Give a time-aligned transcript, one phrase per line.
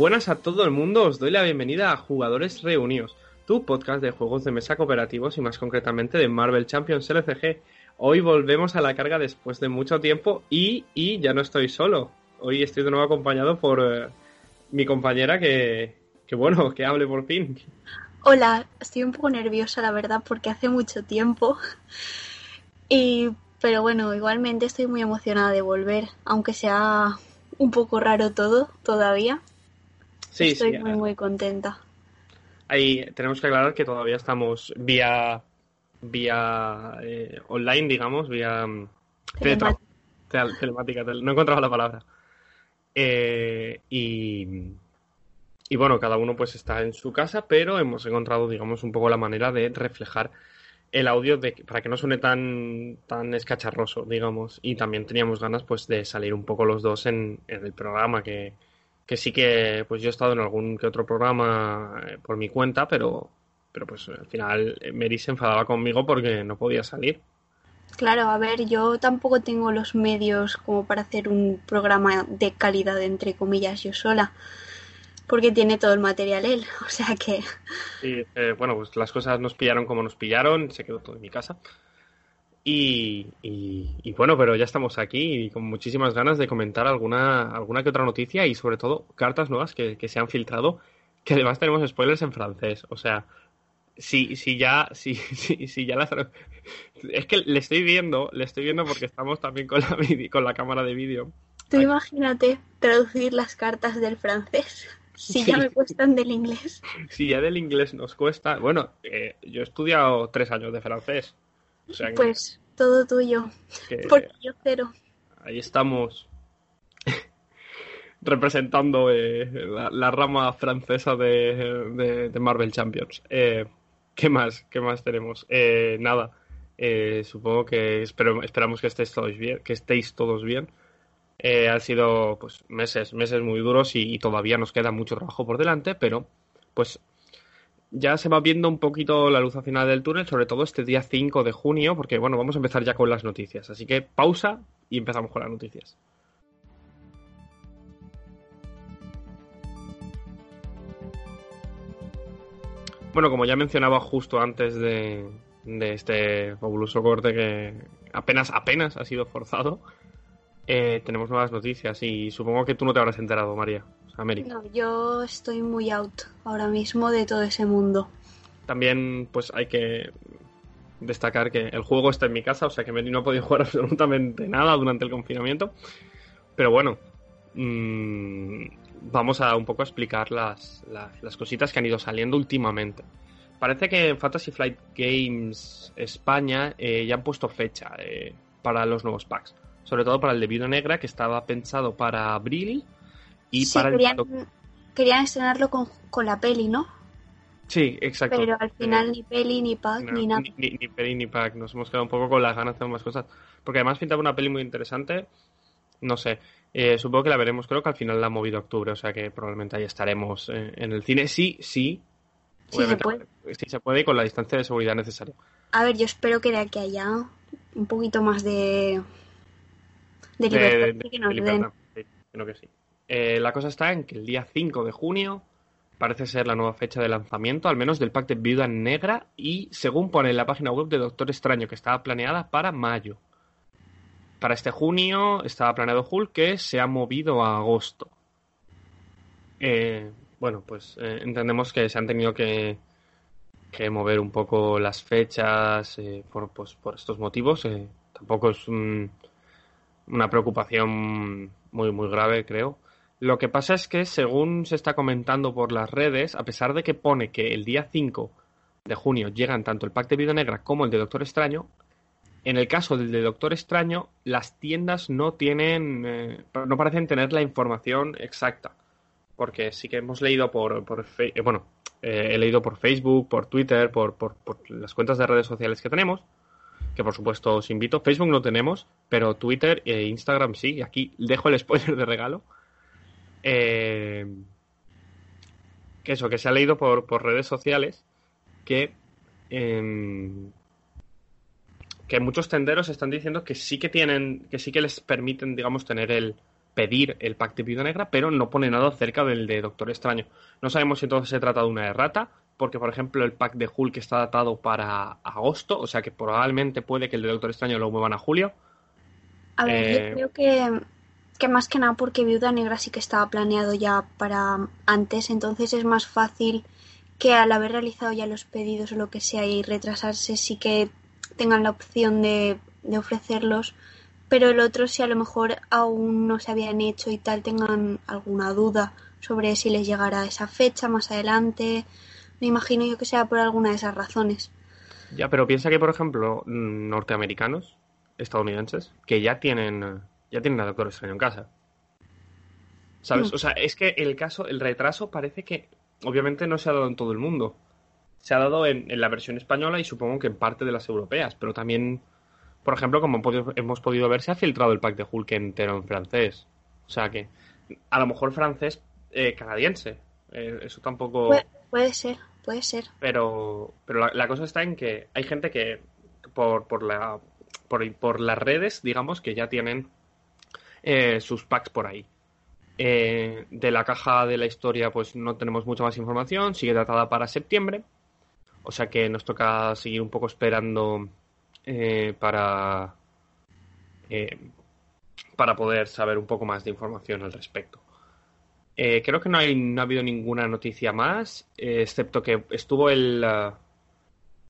[0.00, 3.14] Buenas a todo el mundo, os doy la bienvenida a Jugadores Reunidos,
[3.46, 7.58] tu podcast de juegos de mesa cooperativos y más concretamente de Marvel Champions LCG.
[7.98, 12.10] Hoy volvemos a la carga después de mucho tiempo y, y ya no estoy solo.
[12.38, 14.08] Hoy estoy de nuevo acompañado por eh,
[14.70, 17.60] mi compañera que, que, bueno, que hable por fin.
[18.24, 21.58] Hola, estoy un poco nerviosa la verdad porque hace mucho tiempo.
[22.88, 27.18] Y, pero bueno, igualmente estoy muy emocionada de volver, aunque sea
[27.58, 29.42] un poco raro todo todavía.
[30.30, 31.78] Sí, Estoy sí, muy, muy contenta.
[32.68, 35.42] Ahí tenemos que aclarar que todavía estamos vía
[36.02, 38.88] vía eh, online, digamos, vía mm,
[39.40, 39.76] teletra-
[40.30, 42.04] tel- telemática, tel- no he encontrado la palabra.
[42.94, 44.46] Eh, y,
[45.68, 49.08] y bueno, cada uno pues está en su casa, pero hemos encontrado, digamos, un poco
[49.08, 50.30] la manera de reflejar
[50.92, 54.58] el audio de, para que no suene tan, tan escacharroso, digamos.
[54.62, 58.22] Y también teníamos ganas pues de salir un poco los dos en, en el programa,
[58.22, 58.54] que,
[59.10, 62.48] que sí que pues yo he estado en algún que otro programa eh, por mi
[62.48, 63.28] cuenta, pero,
[63.72, 67.20] pero pues al final eh, Mary se enfadaba conmigo porque no podía salir.
[67.96, 73.02] Claro, a ver, yo tampoco tengo los medios como para hacer un programa de calidad,
[73.02, 74.30] entre comillas, yo sola,
[75.26, 77.40] porque tiene todo el material él, o sea que
[78.02, 81.30] eh, bueno, pues las cosas nos pillaron como nos pillaron, se quedó todo en mi
[81.30, 81.58] casa.
[82.62, 87.50] Y, y- y bueno, pero ya estamos aquí y con muchísimas ganas de comentar alguna,
[87.50, 90.78] alguna que otra noticia y sobre todo cartas nuevas que, que se han filtrado,
[91.24, 92.84] que además tenemos spoilers en francés.
[92.90, 93.24] O sea,
[93.96, 96.10] si, si ya, si, si, si ya las...
[97.10, 99.96] Es que le estoy viendo, le estoy viendo porque estamos también con la,
[100.30, 101.32] con la cámara de vídeo.
[101.70, 101.84] tú Ay.
[101.84, 106.82] imagínate traducir las cartas del francés, si ya me cuestan del inglés.
[107.08, 108.58] Si ya del inglés nos cuesta...
[108.58, 111.34] Bueno, eh, yo he estudiado tres años de francés.
[111.88, 113.50] O sea que- Pues todo tuyo,
[113.88, 113.98] que...
[114.08, 114.90] porque yo cero.
[115.44, 116.26] ahí estamos
[118.22, 121.54] representando eh, la, la rama francesa de,
[121.94, 123.22] de- de Marvel Champions.
[123.28, 123.66] Eh,
[124.14, 124.66] ¿Qué más?
[124.70, 125.46] ¿Qué más tenemos?
[125.48, 126.30] Eh, nada.
[127.24, 130.68] Supongo que espero- esperamos que estéis todos bien, que estéis todos bien.
[131.42, 135.58] Han sido pues meses, meses muy duros y, y todavía nos queda mucho trabajo por
[135.58, 136.26] delante, pero
[136.72, 136.98] pues
[137.90, 140.84] ya se va viendo un poquito la luz al final del túnel, sobre todo este
[140.84, 143.68] día 5 de junio, porque bueno, vamos a empezar ya con las noticias.
[143.70, 145.98] Así que pausa y empezamos con las noticias.
[153.12, 155.28] Bueno, como ya mencionaba justo antes de,
[155.64, 157.74] este fabuloso corte que
[158.12, 159.80] apenas, apenas ha sido forzado,
[160.68, 163.84] eh, tenemos nuevas noticias y supongo que tú no te habrás enterado, María.
[164.22, 164.54] América.
[164.54, 168.08] No, yo estoy muy out ahora mismo de todo ese mundo.
[168.66, 170.10] También, pues hay que
[171.00, 173.42] destacar que el juego está en mi casa, o sea que Mary no ha podido
[173.46, 175.72] jugar absolutamente nada durante el confinamiento.
[176.54, 176.98] Pero bueno,
[177.54, 178.64] mm,
[179.10, 183.02] vamos a un poco a explicar las, las, las cositas que han ido saliendo últimamente.
[183.60, 189.04] Parece que en Fantasy Flight Games España eh, ya han puesto fecha eh, para los
[189.04, 189.54] nuevos packs.
[189.84, 192.84] Sobre todo para el de Viuda Negra, que estaba pensado para abril.
[193.50, 194.16] Y sí, para el querían,
[194.94, 196.86] querían estrenarlo con, con la peli, ¿no?
[197.66, 198.36] Sí, exacto.
[198.38, 200.40] Pero al Eh, final ni peli, ni pack, No, ni nada.
[200.40, 201.54] Ni, ni, ni peli ni pack.
[201.54, 203.26] Nos hemos quedado un poco con las ganas de hacer más cosas.
[203.62, 205.26] Porque además pintaba una peli muy interesante.
[206.00, 206.38] No sé.
[206.72, 207.66] eh, supongo que la veremos.
[207.66, 208.90] Creo que al final la ha movido octubre.
[208.92, 211.28] O sea que probablemente ahí estaremos eh, en el cine.
[211.28, 212.00] Sí, sí.
[212.70, 213.26] Sí, se puede.
[213.52, 215.34] Sí, se puede y con la distancia de seguridad necesaria.
[215.72, 217.08] A ver, yo espero que de aquí a allá
[217.74, 219.02] un poquito más de,
[220.38, 221.66] de libertad de- que nos den.
[221.94, 222.02] Sí,
[222.32, 222.68] creo que sí.
[223.12, 225.42] Eh, la cosa está en que el día 5 de junio
[225.98, 229.68] parece ser la nueva fecha de lanzamiento, al menos del pack de Viuda Negra, y
[229.72, 233.18] según pone en la página web de Doctor Extraño, que estaba planeada para mayo.
[234.38, 238.08] Para este junio estaba planeado Hulk, que se ha movido a agosto.
[239.58, 242.78] Eh, bueno, pues eh, entendemos que se han tenido que,
[243.72, 247.64] que mover un poco las fechas eh, por, pues, por estos motivos.
[247.66, 249.10] eh, tampoco es un-
[250.06, 252.78] una preocupación muy, muy grave, creo.
[253.20, 256.82] Lo que pasa es que, según se está comentando por las redes, a pesar de
[256.82, 258.30] que pone que el día 5
[258.86, 261.66] de junio llegan tanto el pack de Vida Negra como el de Doctor Extraño,
[262.42, 267.34] En el caso del de Doctor Extraño, las tiendas no tienen, eh, no parecen tener
[267.34, 268.72] la información exacta.
[269.36, 271.66] Porque sí que hemos leído por, por eh, bueno,
[272.00, 274.36] eh, he leído por Facebook, por Twitter, por, por,
[274.70, 276.22] las cuentas de redes sociales que tenemos,
[276.94, 278.00] que por supuesto os invito.
[278.00, 280.80] Facebook no tenemos, pero Twitter e Instagram sí.
[280.80, 282.42] Aquí dejo el spoiler de regalo.
[283.42, 284.26] Que
[286.04, 288.04] eso, que se ha leído por, por redes sociales
[288.64, 288.92] que
[289.50, 290.50] em,
[292.10, 295.84] que muchos tenderos están diciendo que sí que tienen, que sí que les permiten, digamos,
[295.84, 296.34] tener el
[296.74, 300.26] pedir el pack de Viuda Negra, pero no pone nada cerca del de Doctor Extraño.
[300.60, 303.70] No sabemos si entonces se trata de una errata, porque por ejemplo el pack de
[303.74, 307.78] Hulk está datado para agosto, o sea que probablemente puede que el de Doctor Extraño
[307.78, 308.52] lo muevan a julio.
[309.56, 310.80] A ver, yo eh, creo que,
[311.40, 315.72] que más que nada porque Viuda Negra sí que estaba planeado ya para antes, entonces
[315.72, 316.64] es más fácil
[317.18, 320.90] que al haber realizado ya los pedidos o lo que sea y retrasarse sí que
[321.36, 322.58] tengan la opción de,
[322.96, 323.74] ofrecerlos,
[324.28, 327.98] pero el otro si a lo mejor aún no se habían hecho y tal tengan
[328.06, 331.84] alguna duda sobre si les llegará esa fecha más adelante.
[332.40, 334.50] Me imagino yo que sea por alguna de esas razones.
[335.14, 337.76] Ya, pero piensa que, por ejemplo, norteamericanos,
[338.16, 341.50] estadounidenses, que ya tienen, ya tienen a Doctor Extraño en casa.
[343.02, 343.32] ¿Sabes?
[343.32, 343.34] Mm.
[343.34, 345.68] O sea, es que el caso, el retraso parece que
[346.04, 347.56] obviamente no se ha dado en todo el mundo
[348.20, 351.34] se ha dado en, la versión española y supongo que en parte de las europeas,
[351.34, 352.00] pero también,
[352.62, 353.20] por ejemplo, como
[353.56, 356.46] hemos podido ver, se ha filtrado el pack de Hulk entero en francés.
[356.86, 357.28] O sea que,
[357.88, 359.98] a lo mejor francés eh, canadiense.
[360.32, 361.30] Eh, eso tampoco.
[361.70, 362.84] puede, ser, puede ser.
[363.00, 365.80] Pero, pero la, cosa está en que hay gente que,
[366.34, 367.18] por, por, la,
[367.68, 369.88] por, por las redes, digamos, que ya tienen
[370.82, 372.04] eh, sus packs por ahí.
[372.78, 376.54] de la caja de la historia, pues no tenemos mucha más información.
[376.54, 377.82] Sigue datada para septiembre.
[378.62, 381.08] O sea que nos toca seguir un poco esperando
[381.64, 382.94] eh, para,
[384.08, 384.38] eh,
[385.36, 387.80] para poder saber un poco más de información al respecto.
[388.76, 393.24] Eh, creo que no, hay, no ha habido ninguna noticia más, excepto que estuvo el,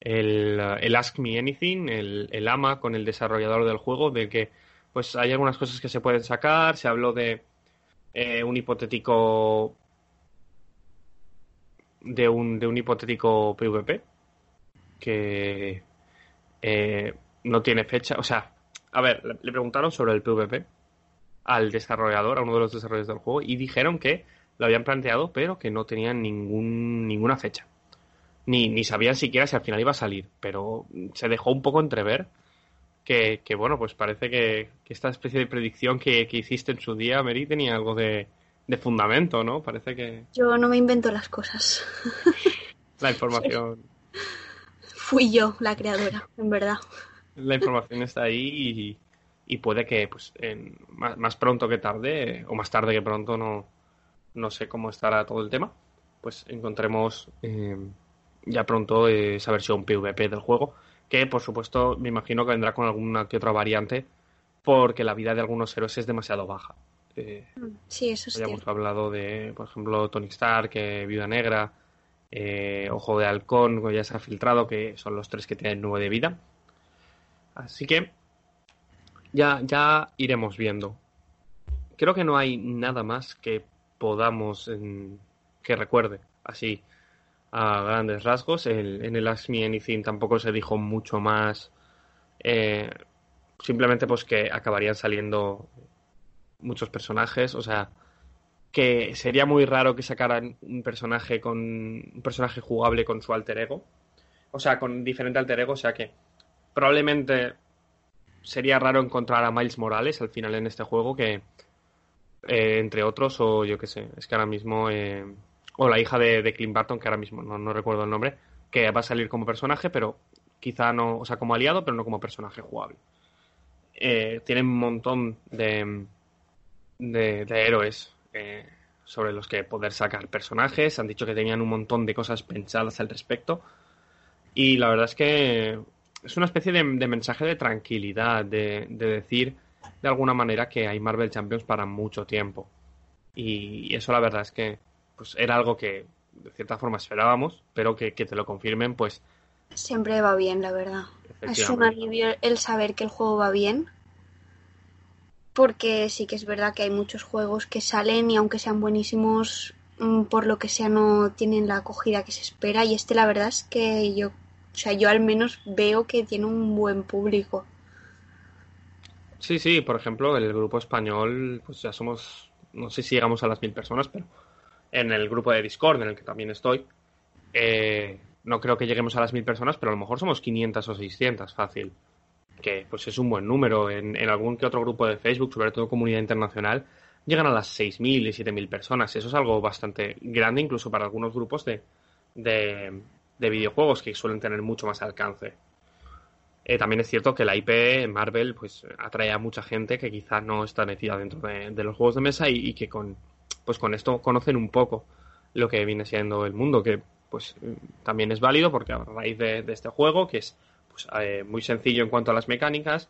[0.01, 4.51] el, el, Ask Me Anything, el, AMA con el desarrollador del juego, de que
[4.93, 7.45] pues hay algunas cosas que se pueden sacar, se habló de
[8.45, 9.77] un hipotético
[12.01, 14.03] de un, de un hipotético PvP
[14.99, 15.83] que
[16.63, 17.15] eh,
[17.45, 18.17] no tiene fecha.
[18.19, 18.53] O sea,
[18.93, 20.65] a ver, le, preguntaron sobre el PvP
[21.45, 24.25] al desarrollador, a uno de los desarrolladores del juego, y dijeron que
[24.59, 27.67] lo habían planteado, pero que no tenían ningún, ninguna fecha.
[28.47, 31.81] Ni, ni sabían siquiera si al final iba a salir, pero se dejó un poco
[31.81, 32.27] entrever
[33.11, 36.95] que, que bueno, pues parece que, esta especie de predicción que, que, hiciste en su
[36.95, 38.29] día, Mary, tenía algo de,
[38.69, 39.65] de fundamento, ¿no?
[39.65, 40.27] Parece que...
[40.33, 41.85] Yo no me invento las cosas.
[43.01, 43.83] La información.
[44.95, 46.77] Fui yo la creadora, en verdad.
[47.35, 48.97] La información está ahí
[49.45, 50.33] y, puede que pues
[50.91, 53.67] más, pronto que tarde, o más tarde que pronto, no,
[54.35, 55.73] no sé cómo estará todo el tema,
[56.21, 57.77] pues encontremos eh,
[58.47, 60.75] ya pronto esa versión PvP del juego,
[61.11, 64.07] que por supuesto me imagino que vendrá con alguna que otra variante,
[64.63, 66.75] porque la vida de algunos héroes es demasiado baja.
[67.17, 67.45] Eh,
[67.89, 71.73] sí, eso Ya hemos hablado de, por ejemplo, Tony Stark, que Viuda Negra,
[72.31, 76.05] eh, Ojo de Halcón, ya se ha filtrado, que son los tres que tienen nueve
[76.05, 76.39] de vida.
[77.57, 78.13] Así que
[79.33, 80.95] ya, ya iremos viendo.
[81.97, 83.65] Creo que no hay nada más que
[83.99, 84.71] podamos
[85.63, 86.83] que recuerde así
[87.53, 88.67] a grandes rasgos.
[88.67, 91.73] en el Ask Me Anything tampoco se dijo mucho más.
[92.43, 92.91] Eh,
[93.63, 95.69] simplemente pues que acabarían saliendo
[96.61, 97.91] muchos personajes, o sea,
[98.73, 103.59] que sería muy raro que sacaran un personaje con un personaje jugable con su alter
[103.59, 103.85] ego,
[104.53, 106.11] o sea, con diferente alter ego, o sea que
[106.75, 107.55] probablemente
[108.43, 111.43] sería raro encontrar a Miles Morales al final en este juego que
[112.49, 115.25] eh, entre otros o yo qué sé, es que ahora mismo eh,
[115.83, 118.37] o la hija de, de, Clint Barton que ahora mismo no, no recuerdo el nombre,
[118.71, 120.19] que va a salir como personaje, pero
[120.61, 122.97] quizá no, o sea, como aliado, pero no como personaje jugable.
[123.95, 126.05] Eh, tienen un montón de,
[126.99, 128.69] de, héroes eh,
[129.05, 130.99] sobre los que poder sacar personajes.
[130.99, 133.63] Han dicho que tenían un montón de cosas pensadas al respecto.
[134.55, 135.81] Y la verdad es que
[136.23, 139.57] es una especie de, mensaje de tranquilidad, de, decir
[140.03, 142.69] de alguna manera que hay Marvel Champions para mucho tiempo.
[143.35, 144.79] Y, eso la verdad es que
[145.21, 149.21] pues era algo que de cierta forma esperábamos, pero que, que te lo confirmen, pues...
[149.75, 151.03] Siempre va bien, la verdad.
[151.43, 153.91] Es un alivio el saber que el juego va bien
[155.53, 159.75] porque sí que es verdad que hay muchos juegos que salen y aunque sean buenísimos,
[159.99, 163.27] mm, por lo que sea no tienen la acogida que se espera y este la
[163.27, 164.33] verdad es que yo, o
[164.73, 167.67] sea, yo al menos veo que tiene un buen público.
[169.39, 173.49] Sí, sí, por ejemplo, el grupo español, pues ya somos, no sé si llegamos a
[173.49, 174.25] las mil personas, pero
[174.93, 176.85] en el grupo de Discord, en el que también estoy,
[177.53, 180.89] eh, no creo que lleguemos a las mil personas, pero a lo mejor somos 500
[180.89, 181.93] o 600, fácil.
[182.61, 183.91] Que pues es un buen número.
[183.91, 186.85] En, algún que otro grupo de Facebook, sobre todo comunidad internacional,
[187.27, 189.15] llegan a las 6.000 y 7.000 personas.
[189.17, 191.83] Eso es algo bastante grande, incluso para algunos grupos de,
[192.35, 195.55] de, videojuegos que suelen tener mucho más alcance.
[196.65, 200.41] Eh, también es cierto que la IP Marvel pues atrae a mucha gente que quizá
[200.41, 203.17] no está metida dentro de, los juegos de mesa y, que con
[203.71, 205.05] pues con esto conocen un poco
[205.55, 207.01] lo que viene siendo el mundo, que
[207.31, 207.55] pues
[208.03, 210.57] también es válido porque a raíz de, este juego, que es
[210.91, 213.09] pues, eh, muy sencillo en cuanto a las mecánicas,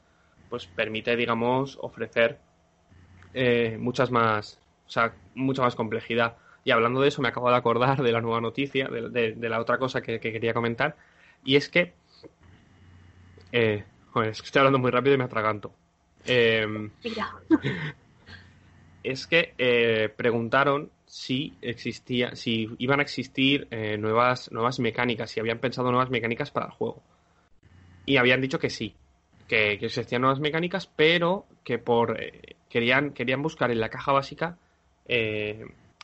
[0.50, 2.40] pues permite, digamos, ofrecer
[3.32, 6.36] eh, muchas más, o sea, mucha más complejidad.
[6.62, 9.78] Y hablando de eso, me acabo de acordar de la nueva noticia, de, la otra
[9.78, 10.94] cosa que, quería comentar,
[11.42, 11.94] y es que,
[13.50, 15.72] eh, joder, es que estoy hablando muy rápido y me atraganto.
[16.26, 16.90] Em,
[19.02, 25.40] es que eh, preguntaron si existía, si iban a existir eh, nuevas, nuevas mecánicas, si
[25.40, 27.02] habían pensado nuevas mecánicas para el juego.
[28.06, 28.94] Y habían dicho que sí,
[29.48, 34.58] que, existían nuevas mecánicas, pero que por eh, querían, querían buscar en la caja básica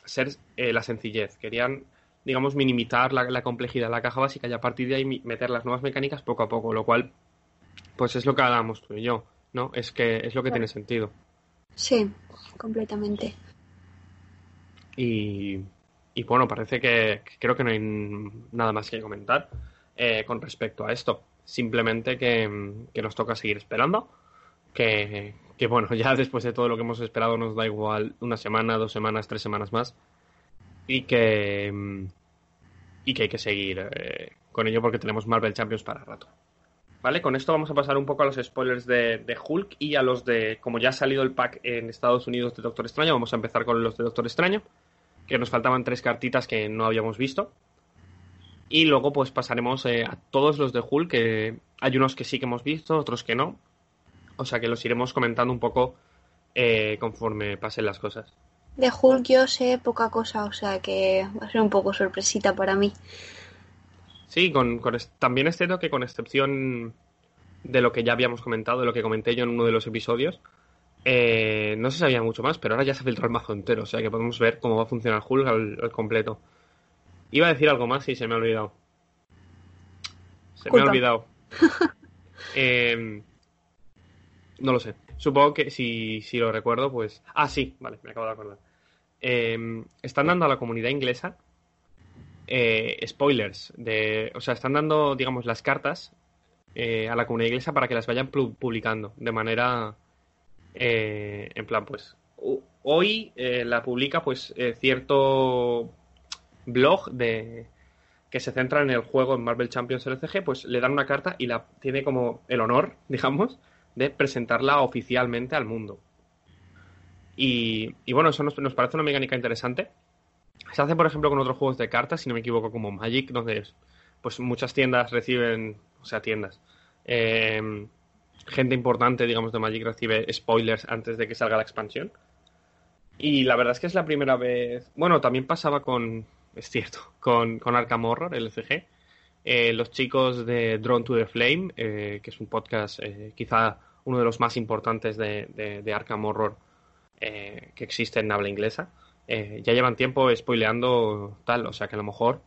[0.03, 1.85] ser la sencillez, querían
[2.25, 5.49] digamos minimizar la, la, complejidad de la caja básica y a partir de ahí meter
[5.49, 7.13] las nuevas mecánicas poco a poco, lo cual
[7.95, 9.23] pues es lo que hablamos tú y yo,
[9.53, 9.71] ¿no?
[9.73, 11.09] Es que es lo que tiene sentido.
[11.77, 12.11] Sí,
[12.57, 13.35] completamente.
[14.95, 15.59] Y,
[16.15, 17.79] y bueno, parece que, creo que no hay
[18.51, 19.47] nada más que comentar
[19.95, 21.21] eh, con respecto a esto.
[21.45, 22.49] Simplemente que,
[22.95, 24.09] nos toca seguir esperando.
[24.73, 28.37] Que, que, bueno, ya después de todo lo que hemos esperado nos da igual una
[28.37, 29.95] semana, dos semanas, tres semanas más.
[30.87, 31.71] Y que,
[33.05, 36.27] y que hay que seguir eh, con ello porque tenemos Marvel Champions para rato.
[37.01, 37.21] ¿Vale?
[37.21, 40.25] Con esto vamos a pasar un poco a los spoilers de, Hulk y a los
[40.25, 43.35] de, como ya ha salido el pack en Estados Unidos de Doctor Extraño, vamos a
[43.35, 44.63] empezar con los de Doctor Extraño,
[45.27, 47.51] que nos faltaban tres cartitas que no habíamos visto.
[48.69, 52.39] Y luego pues pasaremos eh, a todos los de Hulk, que hay unos que sí
[52.39, 53.57] que hemos visto, otros que no.
[54.35, 55.95] O sea que los iremos comentando un poco
[56.53, 58.33] eh, conforme pasen las cosas.
[58.75, 62.55] De Hulk yo sé poca cosa, o sea que va a ser un poco sorpresita
[62.55, 62.93] para mí.
[64.27, 64.81] Sí, con,
[65.19, 66.93] también es cierto que con excepción
[67.63, 69.87] de lo que ya habíamos comentado, de lo que comenté yo en uno de los
[69.87, 70.39] episodios,
[71.05, 73.83] eh, no se sabía mucho más, pero ahora ya se ha filtrado el mazo entero,
[73.83, 76.39] o sea que podemos ver cómo va a funcionar Hulk al, completo.
[77.31, 78.73] Iba a decir algo más y se me ha olvidado.
[80.55, 81.25] Se me ha olvidado.
[82.55, 83.23] Em,
[84.59, 84.93] no lo sé.
[85.17, 87.23] Supongo que si, si lo recuerdo, pues...
[87.33, 88.59] Ah, sí, vale, me acabo de acordar.
[89.19, 91.37] Em, están dando a la comunidad inglesa
[92.47, 93.73] eh, spoilers.
[93.75, 96.13] De, o sea, están dando, digamos, las cartas
[96.75, 99.95] eh, a la comunidad inglesa para que las vayan publicando de manera,
[100.73, 102.15] eh, en plan, pues,
[102.83, 105.91] hoy la publica, pues, cierto
[106.65, 107.65] blog de
[108.29, 111.35] que se centra en el juego en Marvel Champions LCG, pues le dan una carta
[111.37, 113.59] y la tiene como el honor, digamos,
[113.95, 115.99] de presentarla oficialmente al mundo.
[117.39, 119.91] Y, bueno, eso nos parece una mecánica interesante
[120.71, 123.31] se hace, por ejemplo, con otros juegos de cartas, si no me equivoco, como Magic,
[123.31, 123.63] donde
[124.21, 126.59] pues muchas tiendas reciben, o sea, tiendas.
[127.05, 127.87] Eh,
[128.45, 132.11] gente importante, digamos, de Magic recibe spoilers antes de que salga la expansión.
[133.17, 134.91] Y la verdad es que es la primera vez.
[134.95, 136.25] Bueno, también pasaba con.
[136.55, 138.35] Es cierto, con, con Arkham Horror.
[139.45, 142.99] Eh, los chicos de Drone to the Flame, eh, que es un podcast
[143.33, 146.57] quizá uno de los más importantes de, de, de Arkham Horror
[147.19, 148.89] que existe en habla inglesa.
[149.27, 152.41] Eh, ya llevan tiempo spoileando tal, o sea que a lo mejor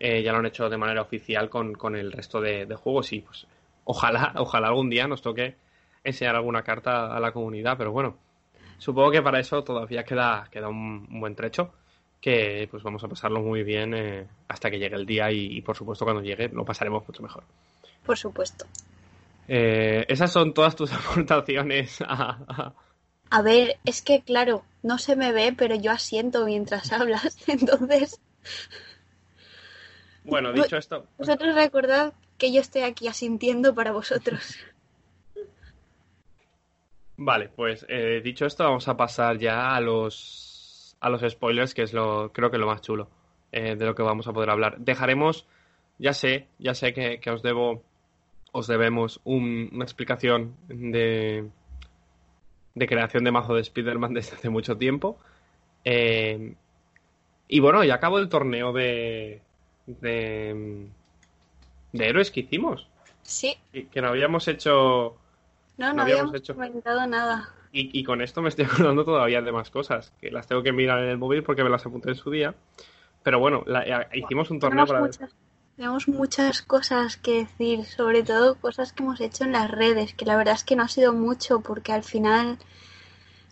[0.00, 3.46] eh, ya lo han hecho de manera oficial con, el resto de, juegos y pues
[3.84, 5.54] ojalá, ojalá algún día nos toque
[6.02, 8.18] enseñar alguna carta a la comunidad, pero bueno,
[8.78, 11.72] supongo que para eso todavía queda, queda un, buen trecho
[12.20, 15.76] que pues vamos a pasarlo muy bien eh, hasta que llegue el día y, por
[15.76, 17.44] supuesto cuando llegue lo pasaremos mucho mejor.
[18.04, 18.64] Por supuesto.
[19.46, 22.74] esas son todas tus aportaciones a, a
[23.40, 28.20] ver, es que claro, no se me ve, pero yo asiento mientras hablas, entonces...
[30.24, 31.06] Bueno, dicho esto...
[31.16, 34.56] Vosotros recordad que yo estoy aquí asintiendo para vosotros.
[37.16, 41.82] Vale, pues eh, dicho esto, vamos a pasar ya a los a los spoilers, que
[41.82, 43.08] es lo creo que lo más chulo
[43.50, 44.78] eh, de lo que vamos a poder hablar.
[44.78, 45.46] Dejaremos,
[45.98, 47.82] ya sé, ya sé que, os debo,
[48.52, 51.48] os debemos una explicación de
[52.74, 55.18] de creación de mazo de Spider-Man desde hace mucho tiempo.
[55.84, 56.54] Eh,
[57.48, 59.42] y bueno, ya acabó el torneo de,
[59.86, 60.86] de,
[61.92, 62.88] de héroes que hicimos.
[63.22, 63.56] Sí.
[63.72, 65.16] Que no habíamos hecho
[65.76, 67.50] No, no, habíamos, comentado nada.
[67.74, 71.02] Y, con esto me estoy acordando todavía de más cosas, que las tengo que mirar
[71.02, 72.54] en el móvil porque me las apunté en su día.
[73.22, 75.08] Pero bueno, eh, hicimos un torneo para...
[75.76, 80.26] tenemos muchas cosas que decir, sobre todo cosas que hemos hecho en las redes, que
[80.26, 82.58] la verdad es que no ha sido mucho porque al final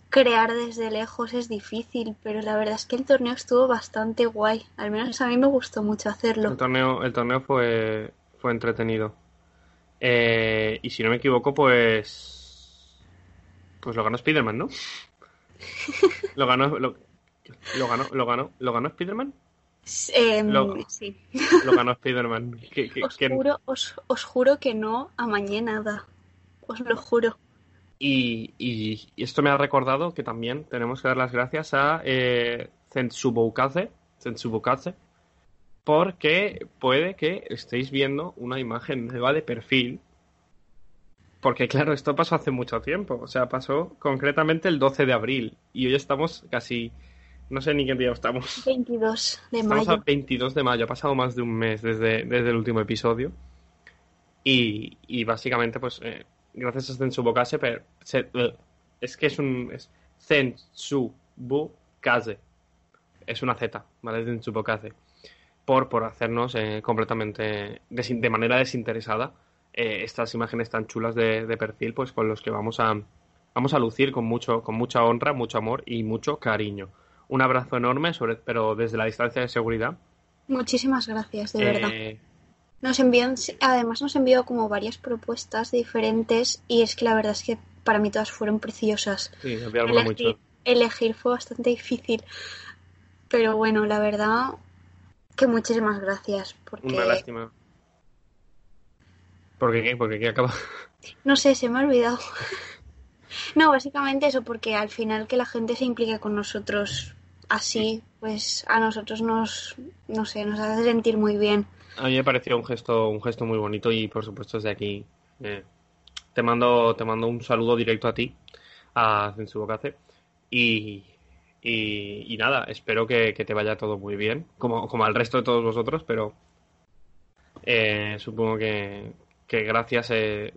[0.09, 4.65] crear desde lejos es difícil, pero la verdad es que el torneo estuvo bastante guay.
[4.77, 6.49] Al menos a mí me gustó mucho hacerlo.
[6.49, 9.15] El torneo, el torneo fue, fue entretenido.
[9.99, 12.99] Eh, y si no me equivoco, pues.
[13.79, 14.69] Pues lo ganó Spiderman, ¿no?
[16.35, 16.77] lo ganó.
[16.77, 16.95] Lo,
[17.87, 19.33] ganó, lo ganó, ¿lo ganó Spiderman?
[20.13, 20.53] Em,
[20.87, 21.17] sí.
[21.65, 22.59] Lo ganó Spiderman.
[23.03, 26.05] os, Juro, os, os juro que no amañé nada.
[26.67, 27.37] Os lo juro.
[28.03, 32.69] Y, esto me ha recordado que también tenemos que dar las gracias a eh,
[35.83, 39.99] porque puede que estéis viendo una imagen nueva de perfil.
[41.41, 45.57] Porque claro, esto pasó hace mucho tiempo, o sea, pasó concretamente el 12 de abril
[45.73, 46.91] y hoy estamos casi,
[47.51, 48.63] no sé ni qué día estamos.
[48.65, 49.99] 22 de estamos mayo.
[49.99, 53.31] A 22 de mayo, ha pasado más de un mes desde, desde el último episodio.
[54.43, 57.81] Y, y básicamente, pues, eh, gracias a Zensubokase, pero
[58.13, 58.55] eh,
[58.99, 59.89] es que es un es
[60.19, 61.59] Zensubukase.
[63.25, 64.25] Es una Z, ¿vale?
[64.25, 64.93] Zensubokase.
[65.65, 69.33] Por, por hacernos eh, completamente de, manera desinteresada
[69.73, 72.99] eh, estas imágenes tan chulas de, perfil, pues con los que vamos a
[73.53, 76.89] vamos a lucir con mucho con mucha honra, mucho amor y mucho cariño.
[77.31, 79.97] Un abrazo enorme, sobre, pero desde la distancia de seguridad.
[80.49, 81.89] Muchísimas gracias, de verdad.
[82.81, 87.43] Nos envían, además nos envió como varias propuestas diferentes y es que la verdad es
[87.43, 89.31] que para mí todas fueron preciosas.
[89.41, 90.39] Sí, elegir, mucho.
[90.65, 92.21] elegir fue bastante difícil.
[93.29, 94.55] Pero bueno, la verdad
[95.37, 96.53] que muchísimas gracias.
[96.69, 96.87] Porque...
[96.87, 97.49] Una lástima.
[99.57, 99.95] ¿Por qué?
[99.95, 100.53] ¿Por qué acaba?
[101.23, 102.19] No sé, se me ha olvidado.
[103.55, 107.15] no, básicamente eso, porque al final que la gente se implique con nosotros
[107.51, 109.75] así, pues a nosotros nos,
[110.07, 111.65] no sé, nos hace sentir muy bien.
[111.97, 115.05] A mí me pareció un gesto, un gesto muy bonito y por supuesto desde aquí
[115.43, 115.63] eh,
[116.33, 118.33] te mando, te mando un saludo directo a ti,
[118.95, 119.95] a Zensubokase.
[120.49, 121.03] Y,
[121.61, 125.43] y, y nada, espero que, te vaya todo muy bien, como, como al resto de
[125.43, 126.33] todos vosotros, pero
[127.63, 129.11] eh, supongo que,
[129.45, 130.53] que gracias eh,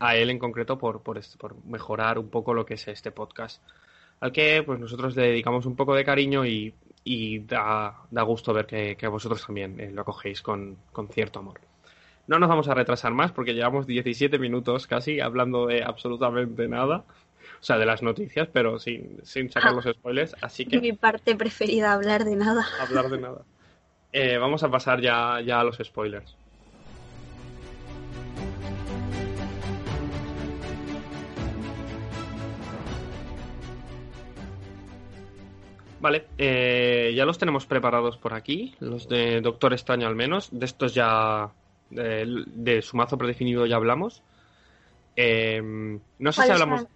[0.00, 3.62] a él en concreto por, por, por mejorar un poco lo que es este podcast
[4.20, 6.74] al que pues nosotros le dedicamos un poco de cariño y,
[7.04, 11.40] y da, da, gusto ver que, que vosotros también eh, lo cogéis con, con, cierto
[11.40, 11.60] amor.
[12.26, 17.04] No nos vamos a retrasar más porque llevamos 17 minutos casi hablando de absolutamente nada.
[17.60, 20.34] O sea, de las noticias, pero sin, sin sacar los spoilers.
[20.42, 20.80] Así que.
[20.80, 22.66] Mi parte preferida, hablar de nada.
[22.80, 23.42] Hablar de nada.
[24.12, 26.36] Eh, vamos a pasar ya, ya a los spoilers.
[36.06, 40.50] Vale, eh, ya los tenemos preparados por aquí, los de Doctor Extraño al menos.
[40.52, 41.50] De estos ya,
[41.90, 44.22] de, su mazo predefinido ya hablamos.
[45.16, 46.86] Em, no sé si hablamos...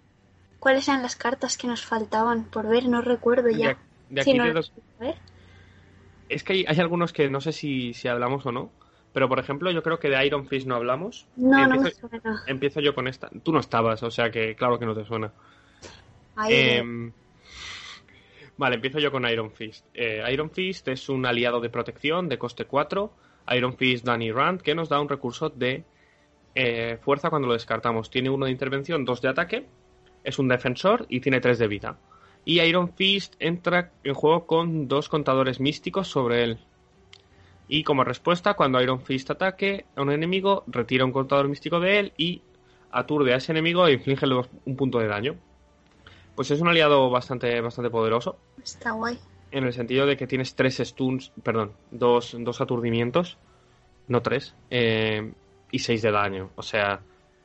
[0.59, 2.87] ¿Cuáles eran las cartas que nos faltaban por ver?
[2.87, 3.77] No recuerdo ya.
[6.29, 8.71] Es que hay, algunos que no sé si, si hablamos o no.
[9.11, 11.27] Pero, por ejemplo, yo creo que de Iron Fist no hablamos.
[11.35, 12.43] No, empiezo, no me suena.
[12.47, 13.29] Empiezo yo con esta.
[13.43, 15.33] Tú no estabas, o sea que claro que no te suena.
[16.47, 17.11] Eh,
[18.61, 19.87] Vale, empiezo yo con Iron Fist.
[19.91, 23.11] Eh, Iron Fist es un aliado de protección de coste 4.
[23.55, 25.83] Iron Fist Danny Rand, que nos da un recurso de
[26.53, 28.11] eh, fuerza cuando lo descartamos.
[28.11, 29.65] Tiene uno de intervención, dos de ataque.
[30.23, 31.97] Es un defensor y tiene tres de vida.
[32.45, 36.59] Y Iron Fist entra en juego con dos contadores místicos sobre él.
[37.67, 41.97] Y como respuesta, cuando Iron Fist ataque a un enemigo, retira un contador místico de
[41.97, 42.43] él y
[42.91, 44.27] aturde a ese enemigo e inflige
[44.65, 45.50] un punto de daño.
[46.35, 48.37] Pues es un aliado bastante, bastante poderoso.
[48.63, 49.17] Está guay.
[49.51, 53.37] En el sentido de que tienes tres stuns, perdón, dos, dos aturdimientos,
[54.07, 55.33] no tres, eh,
[55.71, 56.51] y seis de daño.
[56.55, 57.01] O sea,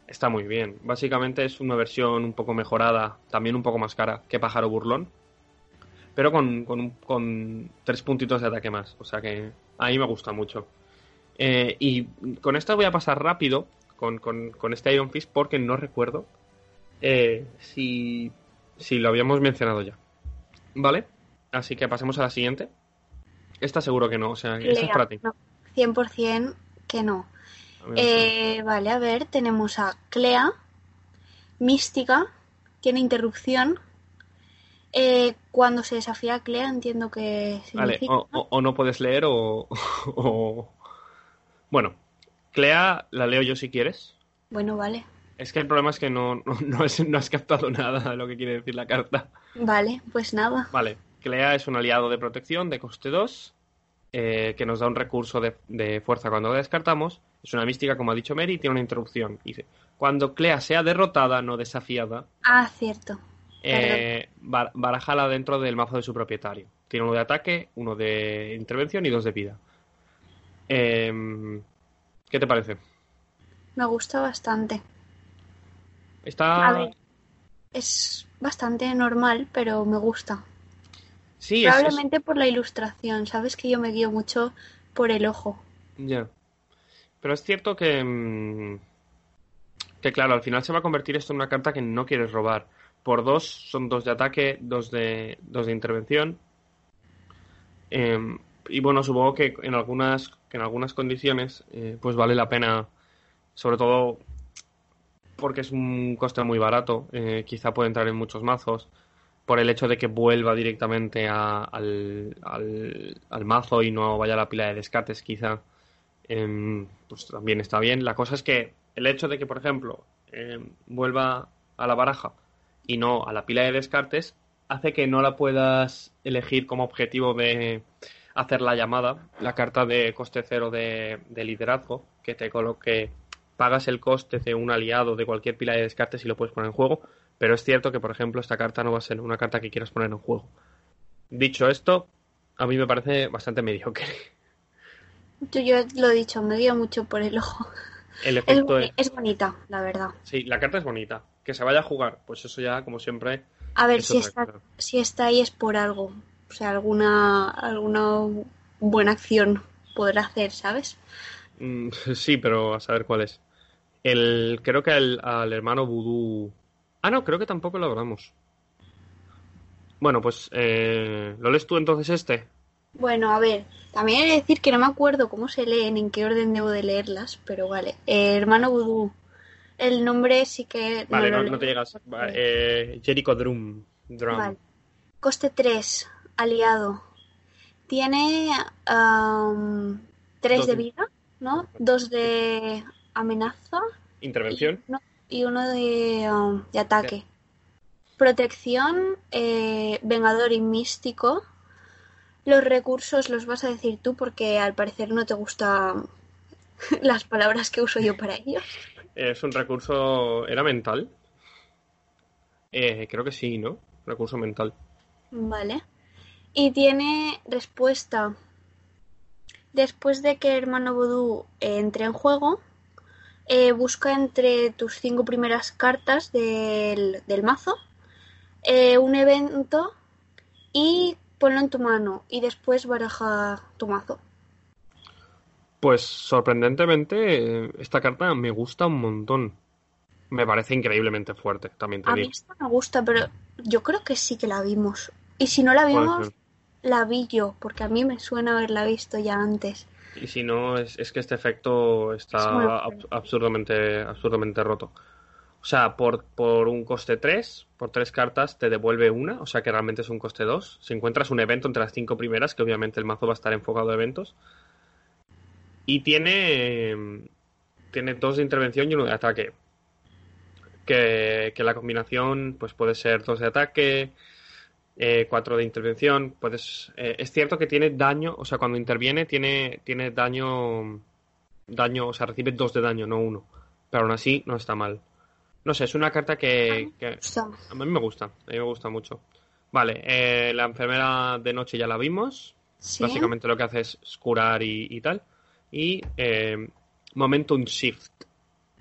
[0.07, 0.79] está muy bien.
[0.83, 5.09] Básicamente es una versión un poco mejorada, también un poco más cara que Pájaro Burlón,
[6.15, 8.97] pero con, con, con tres puntitos de ataque más.
[8.99, 10.67] O sea que a mí me gusta mucho.
[11.39, 12.05] Eh, y
[12.41, 16.25] con esto voy a pasar rápido con, con, con este Iron Fist porque no recuerdo
[17.03, 18.33] eh, si
[18.79, 19.97] Sí, lo habíamos mencionado ya.
[20.75, 21.07] ¿Vale?
[21.53, 22.69] Así que pasemos a la siguiente.
[23.61, 25.19] Esta seguro que no, o sea, esta es para ti.
[25.75, 26.55] 100%
[26.87, 27.27] que no.
[27.95, 30.53] Eh, vale, a ver, tenemos a Clea,
[31.59, 32.27] Mística,
[32.81, 33.79] tiene interrupción.
[34.93, 38.13] Eh, cuando se desafía a Clea, entiendo que significa...
[38.13, 39.69] Vale, o, no puedes leer o,
[40.07, 40.69] o...
[41.71, 41.95] Bueno,
[42.53, 44.15] Clea la leo yo si quieres.
[44.51, 45.05] Bueno, vale.
[45.39, 48.55] Es que el problema es que no, no, has captado nada de lo que quiere
[48.55, 49.29] decir la carta.
[49.55, 50.69] Vale, pues nada.
[50.73, 53.55] Vale, Clea es un aliado de protección de coste 2,
[54.13, 57.21] eh, que nos da un recurso de, fuerza cuando la descartamos.
[57.43, 59.39] Es una mística, como ha dicho Mary, y tiene una interrupción.
[59.45, 59.67] Dice,
[59.99, 62.27] cuando Clea sea derrotada, no desafiada.
[62.45, 63.19] Ah, cierto.
[63.63, 66.67] Eh, barajala dentro del mazo de su propietario.
[66.89, 69.59] Tiene uno de ataque, uno de intervención y dos de vida.
[70.69, 71.63] Em,
[72.31, 72.77] ¿Qué te parece?
[73.75, 74.81] Me gusta bastante.
[76.27, 76.91] Está.
[77.73, 80.43] es bastante normal, pero me gusta.
[81.39, 83.29] Sí, Probablemente por la ilustración.
[83.29, 84.53] Sabes que yo me guío mucho
[84.93, 85.63] por el ojo.
[85.97, 86.29] Ya.
[87.21, 88.03] Pero es cierto que.
[88.03, 88.81] Mm,
[90.01, 92.33] que claro, al final se va a convertir esto en una carta que no quieres
[92.33, 92.67] robar.
[93.05, 96.39] Por dos son dos de ataque, dos de, dos de intervención.
[97.89, 98.37] Em,
[98.69, 102.89] y bueno, supongo que en algunas, que en algunas condiciones, eh, pues vale la pena,
[103.55, 104.19] sobre todo
[105.37, 108.89] porque es un coste muy barato, eh, quizá puede entrar en muchos mazos,
[109.45, 114.49] por el hecho de que vuelva directamente al, al, mazo y no vaya a la
[114.49, 115.63] pila de descartes, quizá,
[116.29, 118.05] em, pues también está bien.
[118.05, 122.33] La cosa es que el hecho de que, por ejemplo, em, vuelva a la baraja
[122.87, 124.35] y no a la pila de descartes,
[124.69, 127.83] hace que no la puedas elegir como objetivo de
[128.35, 133.11] hacer la llamada, la carta de coste cero de liderazgo, que te coloque
[133.57, 136.69] pagas el coste de un aliado de cualquier pila de descartes y lo puedes poner
[136.69, 137.01] en juego,
[137.39, 139.71] pero es cierto que, por ejemplo, esta carta no va a ser una carta que
[139.71, 140.49] quieras poner en juego.
[141.31, 142.07] Dicho esto,
[142.57, 144.07] a mí me parece bastante mediocre.
[145.53, 147.67] Yo, yo lo he dicho, me guío mucho por el ojo.
[148.25, 150.09] El efecto es, es, bonita, la verdad.
[150.23, 151.23] Sí, la carta es bonita.
[151.45, 153.45] Que se vaya a jugar, pues eso ya, como siempre.
[153.75, 154.47] A ver, si está,
[154.79, 156.13] si está ahí es por algo.
[156.49, 158.45] O sea, alguna, alguna
[158.81, 159.63] buena acción
[159.95, 160.97] podrá hacer, ¿sabes?
[161.59, 163.41] Mm, sí, pero a saber cuál es.
[164.07, 166.53] El, creo que al hermano Voodoo.
[167.03, 168.33] Ah, no, creo que tampoco lo hablamos.
[169.99, 172.47] Bueno, pues, eh, ¿lo lees tú entonces este?
[172.93, 176.11] Bueno, a ver, también he de decir que no me acuerdo cómo se leen, en
[176.11, 177.97] qué orden debo de leerlas, pero vale.
[178.07, 179.13] Eh, hermano Voodoo.
[179.77, 181.05] El nombre sí que.
[181.11, 181.99] Vale, no, te llegas.
[182.33, 183.83] eh, Jericho Drum.
[184.09, 184.37] Drum.
[184.37, 184.57] Vale.
[185.19, 187.03] Coste 3, aliado.
[187.89, 188.51] Tiene
[190.41, 191.09] 3 de vida,
[191.41, 191.67] ¿no?
[191.81, 192.85] 2 de
[193.17, 193.81] amenaza.
[194.21, 194.83] Intervención.
[195.29, 197.25] Y, uno de, um, de ataque.
[198.17, 201.43] Protección, eh, vengador y místico.
[202.45, 206.07] Los recursos los vas a decir tú porque al parecer no te gustan
[207.03, 208.65] las palabras que uso yo para ellos.
[209.15, 210.47] Es un recurso.
[210.47, 211.09] ¿Era mental?
[212.73, 213.79] Eh, creo que sí, ¿no?
[214.07, 214.75] Recurso mental.
[215.31, 215.83] Vale.
[216.53, 218.35] Y tiene respuesta.
[219.73, 222.61] Después de que Hermano Voodoo entre en juego,
[223.49, 227.77] eh, busca entre tus cinco primeras cartas del, mazo
[228.65, 229.93] eh, un evento
[230.73, 234.19] y ponlo en tu mano y después baraja tu mazo.
[235.81, 239.53] Pues sorprendentemente esta carta me gusta un montón.
[240.31, 243.27] Me parece increíblemente fuerte, también te A mí esta me gusta, pero
[243.59, 245.13] yo creo que sí que la vimos.
[245.39, 246.33] Y si no la vimos,
[246.83, 249.87] la vi yo, porque a mí me suena haberla visto ya antes.
[250.21, 254.93] Y si no, es, es que este efecto está absurdamente, absurdamente roto.
[255.67, 259.63] O sea, por, por un coste 3, por tres cartas, te devuelve una, o sea
[259.63, 260.79] que realmente es un coste 2.
[260.81, 263.53] Si encuentras un evento entre las cinco primeras, que obviamente el mazo va a estar
[263.53, 264.37] enfocado a eventos.
[265.85, 266.95] Y tiene,
[267.91, 269.53] tiene dos de intervención y uno de ataque.
[270.85, 274.13] Que, que la combinación pues puede ser dos de ataque,
[274.97, 276.35] eh, 4 de intervención.
[276.39, 281.01] Puedes, eh, es cierto que tiene daño, o sea, cuando interviene tiene, tiene daño,
[281.67, 283.45] daño, o sea, recibe 2 de daño, no 1.
[283.91, 285.01] Pero aún así no está mal.
[285.65, 289.21] No sé, es una carta que, a mí me gusta, a mí me gusta mucho.
[289.73, 292.55] Vale, eh, la enfermera de noche ya la vimos.
[293.01, 295.23] Básicamente lo que hace es curar y, tal.
[295.73, 296.69] Y eh,
[297.15, 298.13] Momentum Shift.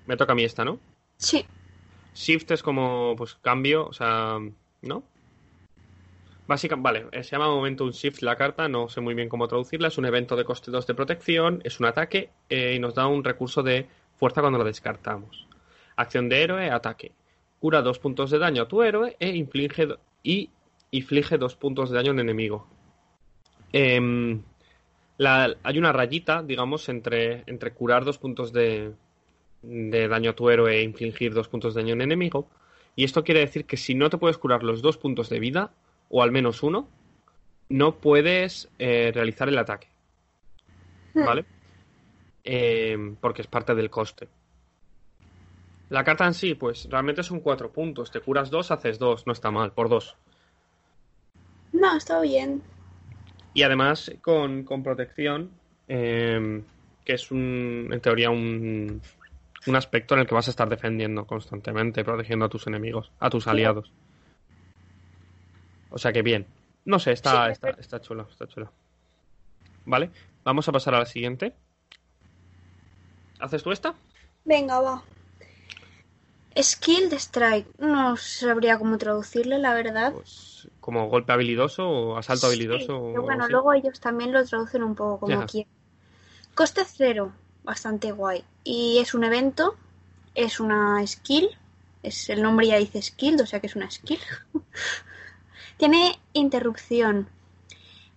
[0.06, 0.78] Me toca a mí esta, ¿no?
[1.16, 1.44] Sí.
[2.14, 4.38] Shift es como, pues, cambio, o sea,
[4.82, 5.02] ¿no?
[6.46, 9.88] Básicamente, vale, eh, se llama Momentum Shift la carta, no sé muy bien cómo traducirla,
[9.88, 13.08] es un evento de coste 2 de protección, es un ataque eh, y nos da
[13.08, 15.48] un recurso de fuerza cuando lo descartamos.
[15.96, 17.12] Acción de héroe, ataque.
[17.58, 19.88] Cura dos puntos de daño a tu héroe e inflige
[20.22, 20.50] y
[20.92, 22.68] inflige dos puntos de daño al enemigo.
[23.72, 24.42] Em,
[25.18, 28.92] hay una rayita, digamos, entre, entre curar dos puntos de,
[29.62, 32.48] de daño a tu héroe e infligir dos puntos de daño al enemigo.
[32.94, 35.72] Y esto quiere decir que si no te puedes curar los dos puntos de vida,
[36.08, 36.88] o al menos uno,
[37.68, 39.88] no puedes eh, realizar el ataque.
[41.14, 41.24] Hmm.
[41.24, 41.44] ¿Vale?
[42.44, 44.28] Eh, porque es parte del coste.
[45.88, 48.10] La carta en sí, pues realmente son cuatro puntos.
[48.10, 49.26] Te curas dos, haces dos.
[49.26, 50.16] No está mal, por dos.
[51.72, 52.62] No, está bien.
[53.54, 55.50] Y además con, con protección,
[55.88, 56.62] eh,
[57.04, 59.00] que es un, en teoría un,
[59.66, 63.30] un aspecto en el que vas a estar defendiendo constantemente, protegiendo a tus enemigos, a
[63.30, 63.92] tus aliados.
[65.90, 66.46] O sea que bien.
[66.84, 68.70] No sé, está, Sí, está, está chulo, está chulo.
[69.84, 70.10] Vale,
[70.44, 71.54] vamos a pasar a la siguiente.
[73.38, 73.94] ¿Haces tú esta?
[74.44, 75.02] Venga, va.
[76.60, 77.68] Skill de Strike.
[77.78, 80.12] No sabría cómo traducirle, la verdad.
[80.12, 83.02] Pues como golpe habilidoso o asalto Sí, habilidoso.
[83.12, 85.46] pero bueno, luego ellos también lo traducen un poco como Ya.
[85.46, 85.70] quieren.
[86.54, 87.32] Coste cero,
[87.64, 88.42] bastante guay.
[88.64, 89.76] Y es un evento,
[90.34, 91.50] es una skill,
[92.02, 94.20] es el nombre ya dice skill, o sea que es una skill.
[95.76, 97.28] Tiene interrupción.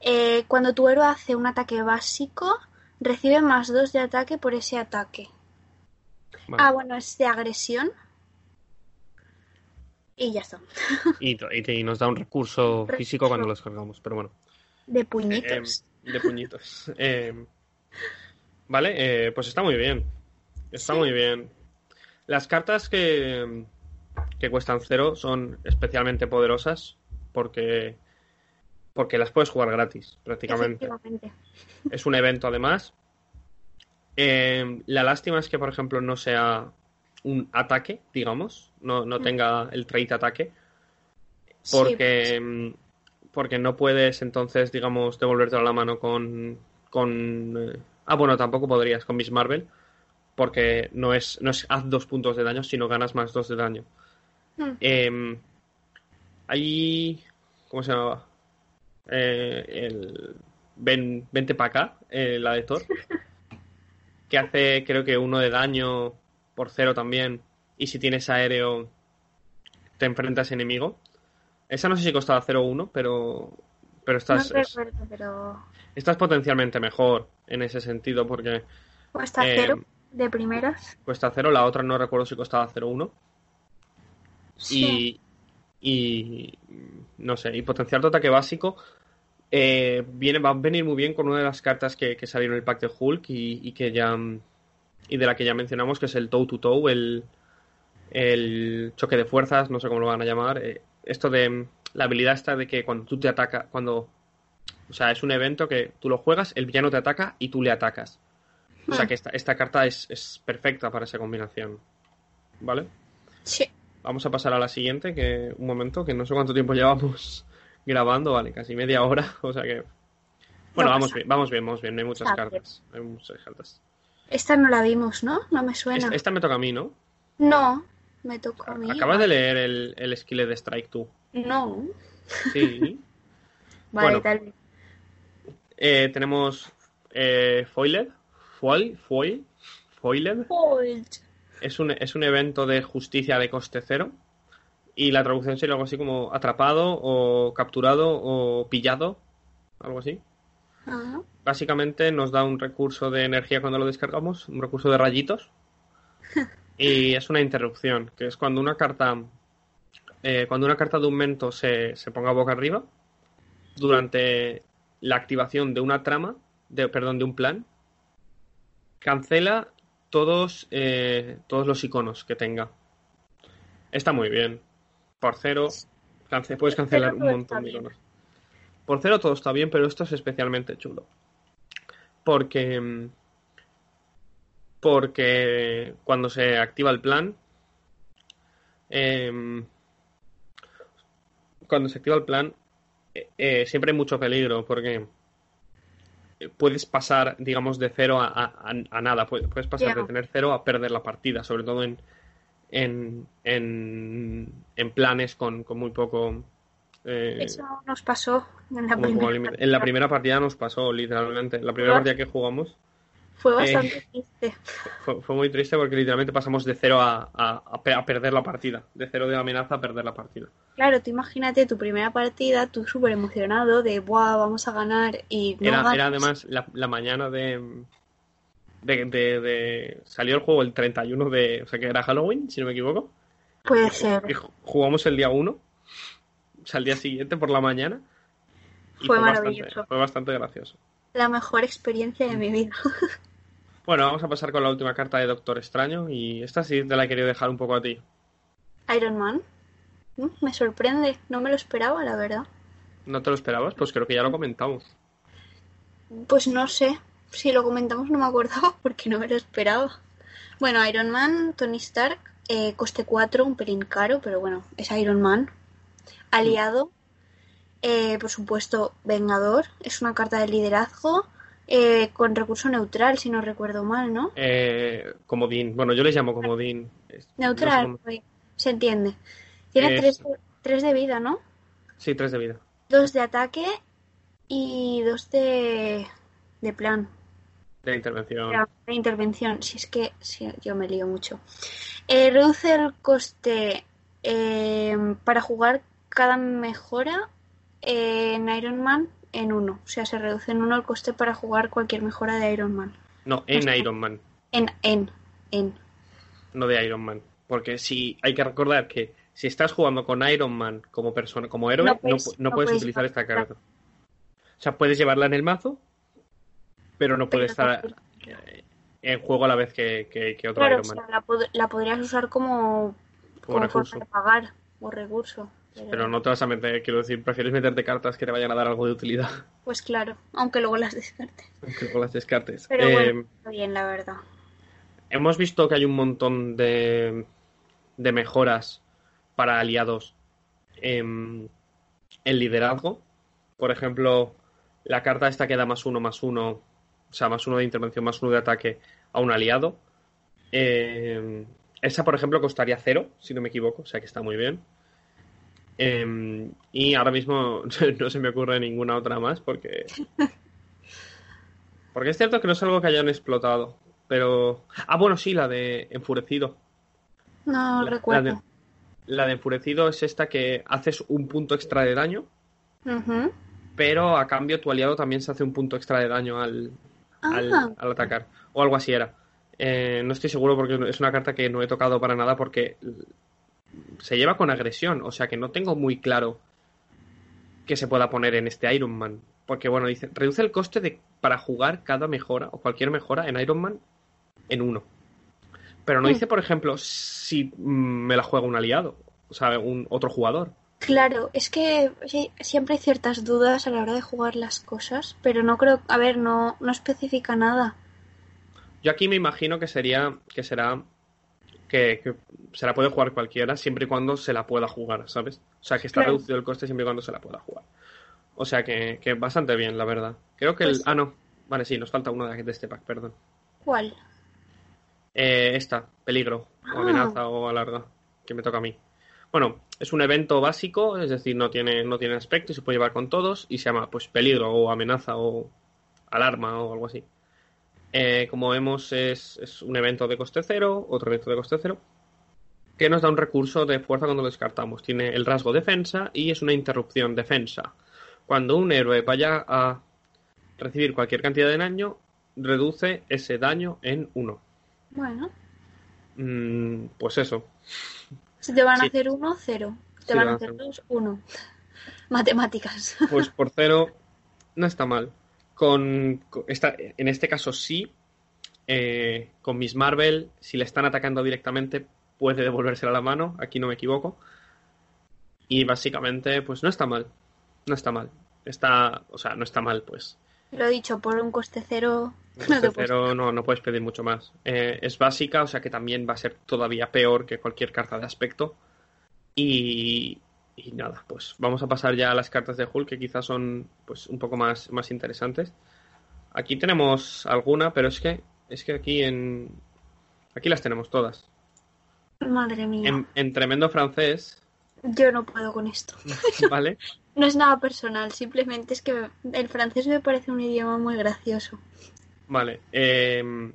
[0.02, 2.58] Eh, cuando tu héroe hace un ataque básico,
[3.00, 5.28] recibe más dos de ataque por ese ataque.
[6.48, 6.64] Vale.
[6.64, 7.92] Ah, bueno, es de agresión.
[10.16, 10.60] Y ya está.
[11.20, 14.32] Y, y te- y nos da un recurso físico cuando los cargamos, pero bueno.
[14.88, 15.84] De puñitos.
[16.06, 16.92] eh, de puñitos.
[16.98, 17.46] Eh,
[18.68, 20.06] vale, eh, pues está muy bien.
[20.72, 21.00] Está Sí.
[21.00, 21.50] muy bien.
[22.28, 23.66] Las cartas que,
[24.40, 26.98] que cuestan cero son especialmente poderosas
[27.32, 27.96] porque,
[28.94, 30.90] porque las puedes jugar gratis, prácticamente.
[31.92, 32.94] Es un evento además.
[34.18, 36.72] Eh, la lástima es que, por ejemplo, no sea
[37.24, 39.24] un ataque, digamos, no, no Mm.
[39.24, 40.52] tenga el trait ataque,
[41.72, 42.74] porque, mm,
[43.32, 46.58] porque no puedes entonces, digamos, devolverte a la mano con,
[46.90, 49.68] con eh, ah, bueno, tampoco podrías con Miss Marvel,
[50.36, 53.56] porque no es, no es haz dos puntos de daño, sino ganas más dos de
[53.56, 53.84] daño.
[54.58, 54.72] Mm.
[54.80, 55.38] Eh,
[56.50, 57.24] hay,
[57.68, 58.26] ¿cómo se llamaba?
[59.08, 60.36] Eh, el
[60.76, 62.82] ven, vente para acá, eh, la de Thor,
[64.28, 66.14] que hace creo que uno de daño
[66.56, 67.42] por cero también,
[67.78, 68.90] y si tienes aéreo
[69.98, 70.98] te enfrentas enemigo.
[71.68, 73.56] Esa no sé si costaba 0 o 1, pero,
[74.04, 78.64] pero esta, no recuerdo, pero esta es potencialmente mejor en ese sentido, porque
[79.12, 80.98] cuesta Eh, cero de primeras.
[81.06, 83.12] cuesta 0, la otra no recuerdo si costaba 0 o 1.
[84.56, 84.86] Sí.
[84.86, 85.22] Y,
[85.82, 86.54] y
[87.18, 88.76] no sé, y potenciar tu ataque básico
[89.52, 92.54] eh, viene, va a venir muy bien con una de las cartas que, que salieron
[92.56, 94.16] en el pack de Hulk y, y que ya
[95.08, 97.24] y de la que ya mencionamos, que es el toe to toe, el,
[98.12, 100.64] el choque de fuerzas, no sé cómo lo van a llamar.
[100.64, 104.08] eh, esto de la habilidad esta de que cuando tú te atacas, cuando
[104.90, 107.62] o sea, es un evento que tú lo juegas, el villano te ataca y tú
[107.62, 108.20] le atacas.
[108.90, 109.08] O sea Hmm.
[109.08, 111.80] que esta, esta carta es, es perfecta para esa combinación.
[112.60, 112.88] ¿Vale?
[113.44, 113.70] Sí.
[114.10, 117.46] Vamos a pasar a la siguiente, que un momento, que no sé cuánto tiempo llevamos
[117.86, 119.84] grabando, vale, casi media hora, o sea que...
[120.74, 123.80] Bueno, No vamos bien, vamos bien, vamos bien, no hay muchas cartas, hay muchas cartas.
[124.32, 125.42] Esta no la vimos, ¿no?
[125.52, 126.00] No me suena.
[126.06, 126.92] Esta, esta me toca a mí, ¿no?
[127.38, 127.86] No,
[128.24, 128.90] me tocó a mí.
[128.90, 130.10] Acabas de leer el, el
[130.48, 131.08] de Strike tú.
[131.34, 131.86] No.
[132.52, 133.00] Sí.
[133.92, 134.22] Vale, Bueno.
[134.22, 134.54] tal vez.
[135.78, 136.68] Eh, tenemos
[137.12, 138.08] eh, Foiled,
[138.60, 139.46] Foil, Foil,
[140.02, 140.48] Foiled.
[140.50, 141.29] Hold.
[141.62, 144.12] Es un, es un evento de justicia de coste cero.
[144.96, 149.18] Y la traducción sería algo así como atrapado o capturado o pillado.
[149.80, 150.20] Algo así.
[151.46, 155.50] Básicamente nos da un recurso de energía cuando lo descargamos, un recurso de rayitos.
[156.82, 159.22] Y es una interrupción, que es cuando una carta.
[160.24, 162.84] eh, cuando una carta de aumento se, se ponga boca arriba,
[163.76, 164.64] durante
[165.02, 166.36] la activación de una trama,
[166.70, 167.66] de, perdón, de un plan,
[169.00, 169.70] cancela
[170.10, 172.70] todos, eh, todos los iconos que tenga.
[173.92, 174.62] Está muy bien.
[175.20, 175.68] Por cero,
[176.30, 177.94] cance- puedes cancelar un montón de iconos.
[178.86, 181.06] Por cero todo está bien, pero esto es especialmente chulo.
[182.24, 182.80] Porque.
[182.80, 183.10] mm,
[184.80, 187.36] Porque cuando se activa el plan.
[188.90, 189.66] em,
[191.68, 192.54] cuando se activa el plan.
[193.14, 194.66] eh, eh, siempre hay mucho peligro.
[194.66, 195.06] Porque.
[196.48, 198.28] Puedes pasar, digamos, de cero a,
[198.90, 199.26] a- nada.
[199.26, 201.44] Puedes, pasar de tener cero a perder la partida.
[201.44, 201.98] Sobre todo en.
[202.72, 206.44] En, en, en planes con, con muy poco.
[207.04, 209.32] eh, Eso nos pasó en la primera.
[209.32, 209.64] límite.
[209.64, 211.58] En la primera partida nos pasó, literalmente.
[211.58, 212.78] En la primera partida que jugamos
[213.40, 214.54] Fue bastante triste.
[215.06, 218.34] fue, fue muy triste porque literalmente pasamos de cero a, a- a pe- a perder
[218.34, 218.84] la partida.
[218.94, 220.48] De cero de amenaza a perder la partida.
[220.76, 225.24] Claro, tú imagínate tu primera partida, tú súper emocionado de, ¡buah, vamos a ganar!
[225.30, 227.84] Y no Era, era además la, la mañana de,
[228.84, 231.64] de, de- de- Salió el juego el 31 de...
[231.64, 233.10] O sea que era Halloween, si no me equivoco.
[233.64, 234.24] Puede ser.
[234.28, 235.52] Y ju- jugamos el día 1.
[235.52, 238.02] O sea, el día siguiente por la mañana.
[239.02, 239.86] Y Fue maravilloso.
[239.86, 240.76] fue bastante gracioso.
[241.14, 242.76] La mejor experiencia de mi vida.
[243.90, 246.96] Bueno, vamos a pasar con la última carta de Doctor Extraño y esta sí te
[246.96, 248.00] la he querido dejar un poco a ti.
[248.96, 249.42] Iron Man.
[250.16, 252.44] Mm, Me sorprende, no me lo esperaba, la verdad.
[253.08, 253.74] ¿No te lo esperabas?
[253.74, 254.84] Pues creo que ya lo comentamos.
[256.28, 257.00] Pues no sé,
[257.32, 260.00] si lo comentamos no me acordaba porque no me lo esperaba.
[260.60, 265.20] Bueno, Iron Man, Tony Stark, eh, coste 4, un pelín caro, pero bueno, es Iron
[265.20, 265.50] Man.
[266.30, 266.92] Aliado,
[267.82, 271.26] eh, por supuesto, Vengador, es una carta de liderazgo
[271.70, 274.32] eh, con recurso neutral, si no recuerdo mal, ¿no?
[274.36, 275.76] Eh, comodín.
[275.76, 276.90] Bueno, yo les llamo comodín.
[277.38, 278.00] No Neutral,
[278.56, 279.14] se entiende.
[279.72, 280.24] Tiene Es- 3
[280.62, 281.40] tres de vida, ¿no?
[281.98, 282.56] Sí, tres de vida.
[282.90, 283.66] Dos de ataque
[284.48, 286.08] y dos de,
[286.62, 287.08] de plan.
[287.84, 288.52] De intervención.
[288.88, 289.62] De intervención.
[289.64, 291.40] Si es que sí, yo me lío mucho.
[292.08, 293.86] Eh, reduce el coste
[294.24, 297.30] eh, para jugar cada mejora
[297.82, 299.80] en Iron Man en uno.
[299.84, 302.94] O sea, se reduce en uno el coste para jugar cualquier mejora de Iron Man.
[303.26, 303.68] No, en.
[303.78, 304.20] Iron Man,
[304.52, 305.12] En, en,
[305.52, 305.74] en.
[306.54, 307.22] no de Iron Man.
[307.48, 311.72] Porque si hay que recordar que si estás jugando con Iron Man como persona, como
[311.72, 313.54] héroe, No puedes- pu- no no puedes puedes utilizar esta carta.
[313.54, 315.80] O sea, puedes llevarla en el mazo,
[316.98, 317.86] pero no puede estar
[318.28, 318.64] eh,
[319.02, 320.98] en juego a la vez que, que- que otro Claro, Iron Man.
[320.98, 322.96] sea, la, pod- la podrías usar como,
[323.46, 323.92] como, recurso.
[323.92, 325.50] forma de pagar o recurso.
[325.90, 328.56] Pero no te vas a meter, quiero decir, prefieres meterte cartas que te vayan a
[328.56, 329.30] dar algo de utilidad,
[329.64, 331.48] Pues claro, aunque luego las descartes.
[331.62, 332.66] aunque luego las descartes.
[332.68, 334.18] Pero Eh, bueno, está bien, la verdad.
[335.10, 337.26] Hemos visto que hay un montón de,
[337.98, 338.82] de mejoras
[339.36, 340.16] para aliados
[340.82, 341.50] en,
[342.26, 343.02] en liderazgo.
[343.58, 344.36] Por ejemplo,
[344.84, 346.50] la carta esta que da más uno, más uno,
[347.10, 348.80] o sea, más uno de intervención, más uno de ataque
[349.14, 349.78] a un aliado.
[350.52, 351.46] Eh,
[351.82, 354.60] esa, por ejemplo, costaría cero, si no me equivoco, o sea que está muy bien.
[355.82, 357.64] Eh, y ahora mismo
[358.00, 359.86] no se me ocurre ninguna otra más porque...
[361.94, 363.76] Porque es cierto que no es algo que hayan explotado.
[364.08, 364.64] Pero.
[364.88, 366.56] Ah, bueno, sí, la de Enfurecido.
[367.46, 368.24] No La- recuerdo.
[368.24, 368.42] La de,
[369.08, 372.26] la de Enfurecido es esta que haces un punto extra de daño,
[373.76, 376.72] pero a cambio tu aliado también se hace un punto extra de daño al,
[377.22, 377.70] al, Ah.
[377.78, 378.28] al atacar.
[378.54, 379.14] O algo así era.
[379.58, 382.78] Eh, no estoy seguro porque es una carta que no he tocado para nada porque
[384.00, 385.02] se lleva con agresión.
[385.04, 386.40] O sea que no tengo muy claro
[387.66, 389.22] que se pueda poner en este Iron Man.
[389.46, 393.40] Porque bueno, dice, reduce el coste de, para jugar cada mejora o cualquier mejora en
[393.40, 393.80] Iron Man
[394.50, 394.84] en uno.
[395.86, 396.14] Pero no Mm.
[396.14, 398.98] dice, por ejemplo, si mm, me la juega un aliado,
[399.30, 400.52] o sea, un otro jugador.
[400.80, 405.18] Claro, es que sí, siempre hay ciertas dudas a la hora de jugar las cosas,
[405.22, 407.76] pero no creo, a ver, no, no especifica nada.
[408.82, 410.82] Yo aquí me imagino que sería, que será,
[411.70, 412.16] que, que
[412.52, 415.40] se la puede jugar cualquiera siempre y cuando se la pueda jugar, ¿sabes?
[415.62, 416.14] O sea, que está Claro.
[416.14, 417.64] reducido el coste siempre y cuando se la pueda jugar.
[418.36, 420.16] O sea, que, que bastante bien, la verdad.
[420.36, 420.72] Creo que el...
[420.72, 421.14] Pues- Ah, no.
[421.48, 423.14] Vale, sí, nos falta uno de, de este pack, perdón.
[423.64, 423.94] ¿Cuál?
[425.14, 426.82] Eh, esta, peligro, o Ah.
[426.82, 427.86] amenaza o alarga,
[428.26, 428.76] que me toca a mí.
[429.32, 432.78] Bueno, es un evento básico, es decir, no tiene, no tiene aspecto y se puede
[432.78, 435.50] llevar con todos y se llama pues peligro o amenaza o
[436.10, 437.04] alarma o algo así.
[437.92, 441.78] Eh, como vemos es, es un evento de coste cero, otro evento de coste cero,
[442.78, 444.84] que nos da un recurso de fuerza cuando lo descartamos.
[444.84, 447.74] Tiene el rasgo defensa y es una interrupción defensa.
[448.26, 449.82] Cuando un héroe vaya a
[450.58, 451.98] recibir cualquier cantidad de daño,
[452.36, 454.42] reduce ese daño en uno.
[454.92, 455.30] Bueno,
[456.16, 457.46] Mm, pues eso.
[458.40, 459.78] si te van a hacer uno, cero.
[460.00, 461.22] Si te Sí, van a van a hacer hacer- dos, uno.
[462.10, 462.98] Matemáticas.
[463.10, 463.88] Pues por cero
[464.56, 465.12] no está mal.
[465.60, 467.92] Con, con esta, en este caso sí.
[468.66, 471.86] eh, con Miss Marvel, si le están atacando directamente,
[472.18, 473.36] puede devolvérsela a la mano.
[473.40, 474.18] Aquí no me equivoco.
[475.50, 477.08] Y básicamente, pues no está mal.
[477.66, 478.10] No está mal.
[478.46, 480.18] Está, o sea, no está mal, pues.
[480.52, 482.14] Lo he dicho, por un coste cero.
[482.38, 484.32] Un coste cero no, no puedes pedir mucho más.
[484.46, 488.00] Eh, es básica, o sea que también va a ser todavía peor que cualquier carta
[488.00, 488.56] de aspecto.
[489.36, 490.18] Y,
[490.66, 493.70] y nada, pues vamos a pasar ya a las cartas de Hulk, que quizás son
[493.86, 495.54] pues un poco más, más interesantes.
[496.34, 499.50] Aquí tenemos alguna, pero es que es que aquí en
[500.36, 501.28] aquí las tenemos todas.
[502.20, 502.90] Madre mía.
[502.90, 504.42] En, en tremendo francés,
[504.84, 505.96] Yo no puedo con esto.
[506.50, 506.78] ¿vale?
[507.16, 511.60] No es nada personal, simplemente es que el francés me parece un idioma muy gracioso.
[512.28, 512.62] Vale.
[512.72, 513.52] em,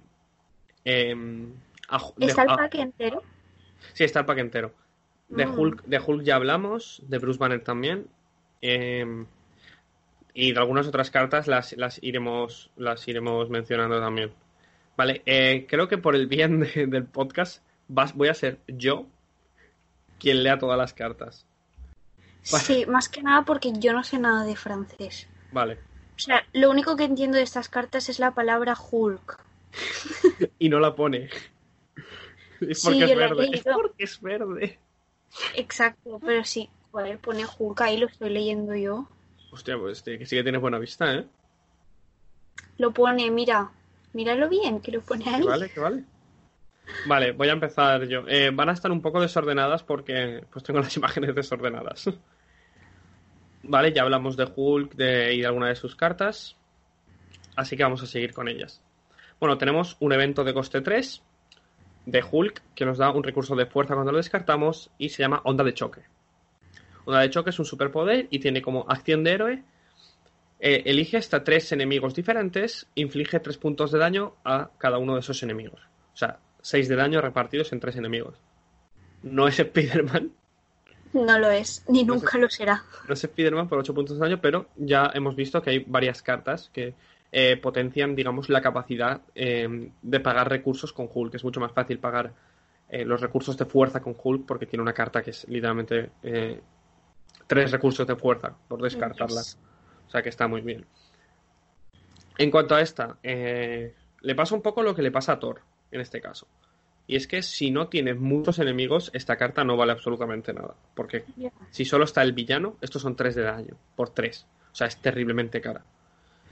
[1.88, 3.22] a ¿Está el pack entero?
[3.92, 4.74] Sí, está el pack entero.
[5.28, 5.58] De Mm.
[5.58, 8.06] Hulk, de Hulk ya hablamos, de Bruce Banner también.
[8.66, 9.24] eh,
[10.36, 14.32] y de algunas otras cartas las, las iremos las iremos mencionando también.
[14.96, 19.06] Vale, eh, creo que por el bien de- del podcast vas, voy a ser yo
[20.18, 21.46] quien lea todas las cartas.
[22.50, 22.64] Vale.
[22.64, 25.28] Sí, más que nada porque yo no sé nada de francés.
[25.52, 25.78] Vale,
[26.16, 29.38] O sea, lo único que entiendo de estas cartas es la palabra Hulk.
[30.58, 31.28] y no la pone.
[32.60, 33.50] Es Sí, porque yo es verde.
[33.52, 34.78] Es porque es verde.
[35.54, 36.68] Exacto, pero sí.
[36.90, 39.08] Joder, pone Hulk ahí, lo estoy leyendo yo.
[39.50, 41.26] Hostia, pues que sí que tienes buena vista, ¿eh?
[42.78, 43.70] Lo pone, mira.
[44.12, 45.42] Míralo bien, que lo pone ahí.
[45.42, 46.04] Que vale, que vale.
[47.06, 48.24] Vale, voy a empezar yo.
[48.28, 52.10] Eh, van a estar un poco desordenadas porque pues tengo las imágenes desordenadas.
[53.64, 56.56] Vale, ya hablamos de Hulk de, y de alguna de sus cartas.
[57.56, 58.82] Así que vamos a seguir con ellas.
[59.40, 61.22] Bueno, tenemos un evento de coste 3
[62.06, 65.40] de Hulk que nos da un recurso de fuerza cuando lo descartamos y se llama
[65.44, 66.02] Onda de Choque.
[67.04, 69.62] Onda de Choque es un superpoder y tiene como acción de héroe.
[70.60, 75.20] eh, elige hasta tres enemigos diferentes, inflige tres puntos de daño a cada uno de
[75.20, 75.80] esos enemigos.
[76.14, 78.36] O sea, 6 de daño repartidos en tres enemigos.
[79.22, 80.32] No es Spider-Man,
[81.12, 82.82] No lo es, ni No nunca lo será.
[83.06, 86.22] no es Spider-Man por 8 puntos de daño, pero ya hemos visto que hay varias
[86.22, 86.94] cartas que
[87.36, 91.34] eh, potencian, digamos, la capacidad eh, de pagar recursos con Hulk.
[91.34, 92.32] Es mucho más fácil pagar
[92.88, 96.60] eh, los recursos de fuerza con Hulk porque tiene una carta que es literalmente eh,
[97.48, 99.40] tres recursos de fuerza por descartarla.
[99.40, 100.86] O sea que está muy bien.
[102.38, 105.60] En cuanto a esta, le pasa un poco lo que le pasa a Thor
[105.90, 106.46] en este caso.
[107.08, 110.76] Y es que si no tienes muchos enemigos, esta carta no vale absolutamente nada.
[110.94, 111.24] Porque
[111.70, 114.46] si solo está el villano, estos son 3 de daño, por 3.
[114.70, 115.84] O sea, es terriblemente cara.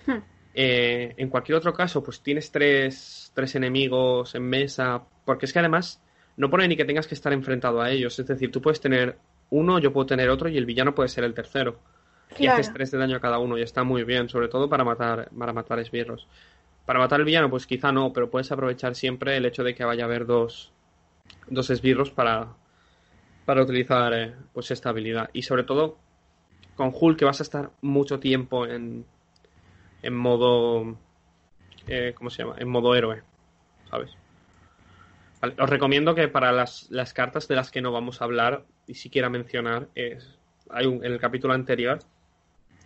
[0.07, 0.42] Hmm.
[0.55, 5.03] Eh, en cualquier otro caso, pues tienes tres, tres enemigos en mesa.
[5.25, 6.01] Porque es que además
[6.37, 8.19] no pone ni que tengas que estar enfrentado a ellos.
[8.19, 9.17] Es decir, tú puedes tener
[9.51, 11.79] uno, yo puedo tener otro y el villano puede ser el tercero.
[12.39, 14.85] Y haces 3 de daño a cada uno y está muy bien, sobre todo para
[14.85, 16.27] matar, para matar esbirros.
[16.87, 19.85] Para matar al villano, pues quizá no, pero puedes aprovechar siempre el hecho de que
[19.85, 20.73] vaya a haber dos,
[21.49, 22.49] dos esbirros para,
[23.45, 25.29] para utilizar eh, pues esta habilidad.
[25.35, 25.99] Y sobre todo
[26.75, 29.05] con Hulk que vas a estar mucho tiempo en,
[30.03, 30.97] en modo...
[31.87, 32.57] eh, ¿Cómo se llama?
[32.59, 33.23] En modo héroe,
[33.91, 34.11] ¿sabes?
[35.59, 38.95] Os recomiendo que para las, las cartas de las que no vamos a hablar y
[38.95, 40.39] siquiera mencionar, es,
[40.71, 41.99] hay un, en el capítulo anterior,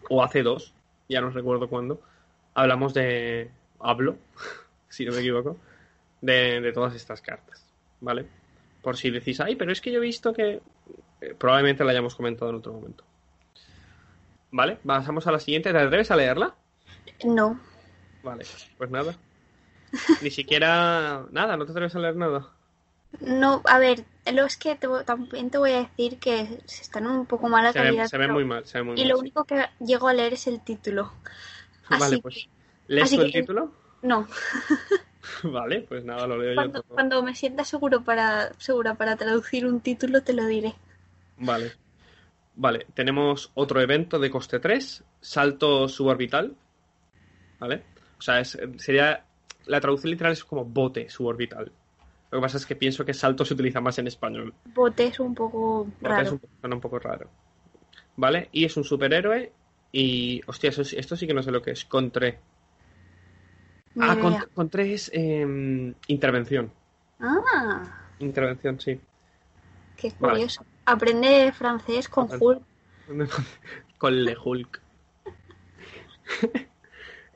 [0.08, 0.74] o hace dos,
[1.08, 2.00] ya no recuerdo cuándo,
[2.54, 3.50] hablamos de...
[3.78, 4.16] Hablo,
[4.88, 5.58] si no me equivoco,
[6.22, 7.66] de, de todas estas cartas,
[8.00, 8.26] ¿vale?
[8.82, 10.62] Por si decís, ay, pero es que yo he visto que...
[11.20, 13.04] eh, probablemente la hayamos comentado en otro momento.
[14.50, 14.78] ¿Vale?
[14.86, 15.72] Pasamos a la siguiente.
[15.72, 16.54] ¿Te atreves a leerla?
[17.24, 17.61] No.
[18.22, 18.44] Vale,
[18.76, 19.14] pues nada.
[20.22, 21.24] Ni siquiera...
[21.30, 22.48] Nada, no te atreves a leer nada.
[23.20, 27.07] No, a ver, lo es que te, también te voy a decir que se están
[27.07, 29.09] un poco mala Se ve, se ve muy mal, se ve muy Y mal.
[29.11, 31.12] lo único que llego a leer es el título.
[31.88, 32.48] Vale, así pues...
[32.88, 33.72] ¿Lees así tú el que- título?
[34.02, 34.26] No,
[35.44, 36.94] Vale, pues nada, lo leo yo cuando, todo.
[36.94, 40.74] cuando me sienta seguro para, segura para traducir un título te lo diré.
[41.38, 41.72] Vale.
[42.54, 46.54] Vale, tenemos otro evento de coste 3, salto suborbital.
[47.59, 47.82] ¿Vale?
[48.18, 49.24] O sea, es- sería.
[49.66, 51.72] La traducción literal es como bote suborbital.
[52.30, 54.54] Lo que pasa es que pienso que salto se utiliza más en español.
[54.74, 56.22] Bote es un poco Bote raro.
[56.22, 57.28] es un, suena un poco raro.
[58.16, 58.48] ¿Vale?
[58.52, 59.52] Y es un superhéroe.
[59.92, 60.40] Y.
[60.46, 61.84] Hostia, eso esto sí que no sé lo que es.
[61.84, 62.38] Contre.
[63.94, 64.46] Ni Ah, idea.
[64.54, 66.70] contre, es em, intervención.
[67.18, 69.00] Ah, Intervención, sí.
[69.96, 70.34] qué Vale.
[70.34, 70.64] curioso.
[70.84, 72.28] Aprende francés con.
[72.30, 72.62] Hulk.
[73.98, 74.80] Con Le Hulk.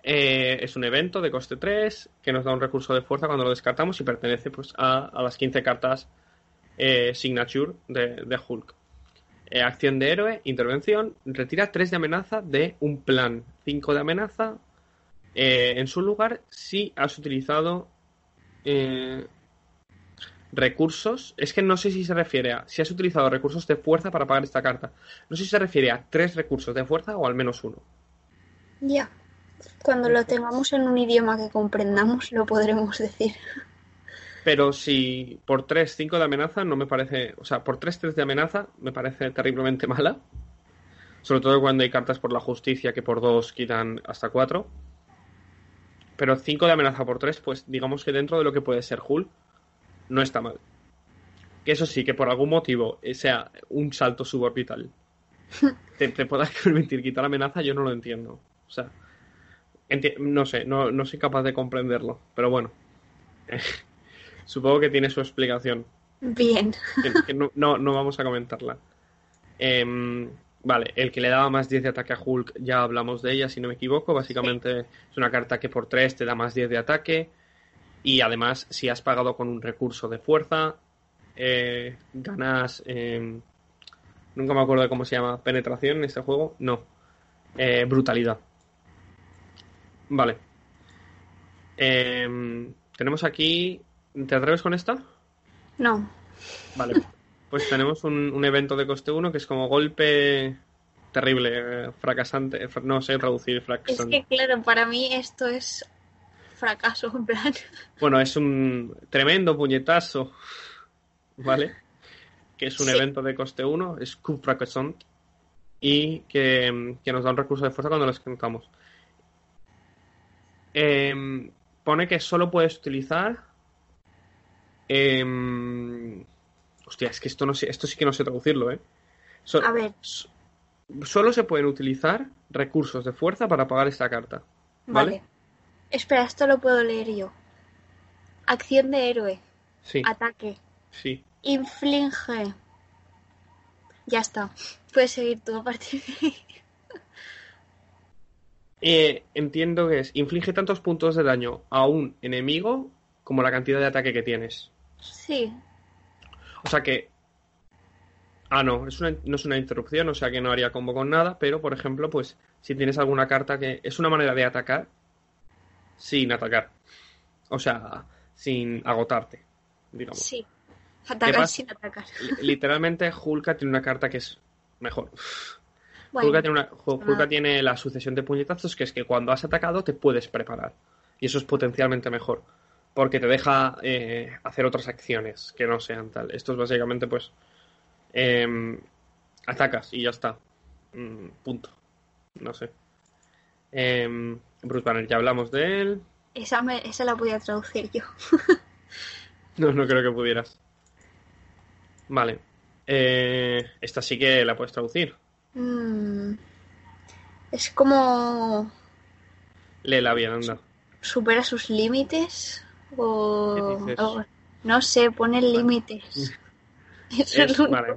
[0.02, 3.44] Eh, es un evento de coste 3 que nos da un recurso de fuerza cuando
[3.44, 6.08] lo descartamos y pertenece pues, a, las 15 cartas
[6.78, 8.74] eh, Signature de, Hulk.
[9.50, 14.56] Eh, acción de héroe, intervención, retira 3 de amenaza de un plan, 5 de amenaza
[15.34, 17.88] eh, en su lugar si has utilizado
[20.52, 21.34] recursos.
[21.36, 24.26] Es que no sé si se refiere a si has utilizado recursos de fuerza para
[24.26, 24.92] pagar esta carta.
[25.28, 27.82] No sé si se refiere a tres recursos de fuerza o al menos uno.
[28.80, 29.10] Ya.
[29.82, 33.32] Cuando lo tengamos en un idioma que comprendamos, lo podremos decir.
[34.44, 37.34] Pero si por 3, 5 de amenaza no me parece.
[37.38, 40.18] O sea, por 3, 3 de amenaza me parece terriblemente mala.
[41.22, 44.66] Sobre todo cuando hay cartas por la justicia que por 2 quitan hasta 4.
[46.16, 49.00] Pero 5 de amenaza por 3, pues digamos que dentro de lo que puede ser
[49.06, 49.28] Hull,
[50.08, 50.58] no está mal.
[51.64, 54.90] Que eso sí, que por algún motivo sea un salto suborbital.
[55.98, 58.40] te, te puedas permitir quitar amenaza, yo no lo entiendo.
[58.66, 58.90] O sea,
[59.90, 62.18] enti- no sé, no, no soy capaz de comprenderlo.
[62.34, 62.70] Pero bueno.
[64.44, 65.84] Supongo que tiene su explicación.
[66.20, 66.72] Bien.
[67.02, 68.76] que, que no, no, no vamos a comentarla.
[69.58, 70.28] Em,
[70.64, 73.48] vale, el que le daba más 10 de ataque a Hulk, ya hablamos de ella,
[73.48, 74.12] si no me equivoco.
[74.14, 77.30] Básicamente es una carta que por 3 te da más 10 de ataque.
[78.02, 80.76] Y además, si has pagado con un recurso de fuerza,
[81.36, 82.82] eh, ganas.
[82.86, 83.40] em,
[84.34, 85.42] nunca me acuerdo de cómo se llama.
[85.42, 86.56] ¿Penetración en este juego?
[86.58, 86.82] No.
[87.56, 88.38] Eh, brutalidad.
[90.10, 90.36] Vale.
[91.76, 93.80] Em, tenemos aquí.
[94.26, 94.96] ¿Te atreves con esta?
[95.78, 96.08] No.
[96.76, 97.00] Vale.
[97.48, 100.56] Pues tenemos un, un evento de coste 1 que es como golpe
[101.12, 101.50] terrible,
[101.86, 102.68] eh, fracasante.
[102.68, 104.24] fra- No sé traducir Es fracasante.
[104.28, 105.84] que, claro, para mí esto es
[106.56, 107.52] fracaso, en plan.
[108.00, 110.32] Bueno, es un tremendo puñetazo.
[111.38, 111.74] ¿Vale?
[112.58, 112.92] Que es un Sí.
[112.96, 114.96] evento de coste 1, es coup fracassant.
[115.80, 118.68] Y que, que nos da un recurso de fuerza cuando lo escantamos.
[120.74, 121.50] Em,
[121.84, 123.44] pone que solo puedes utilizar.
[124.88, 126.24] em,
[126.86, 128.80] hostia, es que esto no sé, esto sí que no sé traducirlo, ¿eh?
[129.44, 129.92] So- A ver,
[131.04, 134.42] solo se pueden utilizar recursos de fuerza para pagar esta carta.
[134.86, 135.10] vale.
[135.12, 135.22] ¿Vale?
[135.90, 137.32] Espera, esto lo puedo leer yo.
[138.46, 139.38] Acción de héroe.
[139.82, 140.56] Sí, Ataque.
[140.90, 141.24] sí.
[141.42, 142.54] Inflige.
[144.06, 144.50] Ya está.
[144.92, 146.36] Puedes seguir tú a partir de ahí.
[148.80, 152.90] Eh, entiendo que es inflige tantos puntos de daño a un enemigo
[153.24, 154.70] como la cantidad de ataque que tienes.
[155.00, 155.52] Sí.
[156.64, 157.08] O sea que.
[158.48, 161.08] Ah, no, es una, no es una interrupción, o sea que no haría combo con
[161.10, 163.80] nada, pero por ejemplo, pues si tienes alguna carta que.
[163.82, 164.88] Es una manera de atacar
[165.96, 166.70] sin atacar.
[167.50, 168.04] O sea,
[168.34, 169.42] sin agotarte,
[169.92, 170.18] digamos.
[170.20, 170.44] Sí.
[171.06, 172.04] ¿Qué Atacar sin atacar.
[172.22, 174.38] Li- Literalmente, Hulka tiene una carta que es
[174.80, 175.10] mejor.
[176.12, 177.28] Bueno, Hulka tiene, una, Hul- Hulka nada.
[177.28, 180.72] tiene la sucesión de puñetazos, que es que cuando has atacado te puedes preparar.
[181.20, 182.42] Y eso es potencialmente mejor.
[182.94, 186.30] Porque te deja eh, hacer otras acciones que no sean tal.
[186.32, 187.30] Esto es básicamente, pues.
[188.12, 188.80] em,
[189.46, 190.36] atacas y ya está.
[190.94, 191.70] Mm, punto.
[192.40, 192.70] No sé.
[193.70, 196.02] Em, Bruce Banner, ya hablamos de él.
[196.34, 198.02] esa, me- esa la podía traducir yo.
[199.56, 200.58] No, no creo que pudieras.
[202.08, 202.38] Vale.
[202.86, 205.14] Eh, esta sí que la puedes traducir.
[205.54, 206.32] Mm.
[207.52, 208.70] Es como
[209.82, 210.58] Léela bien, anda.
[211.00, 212.64] supera sus límites
[212.96, 213.86] o
[214.62, 216.38] no sé, pone límites.
[217.10, 217.96] Es, vale.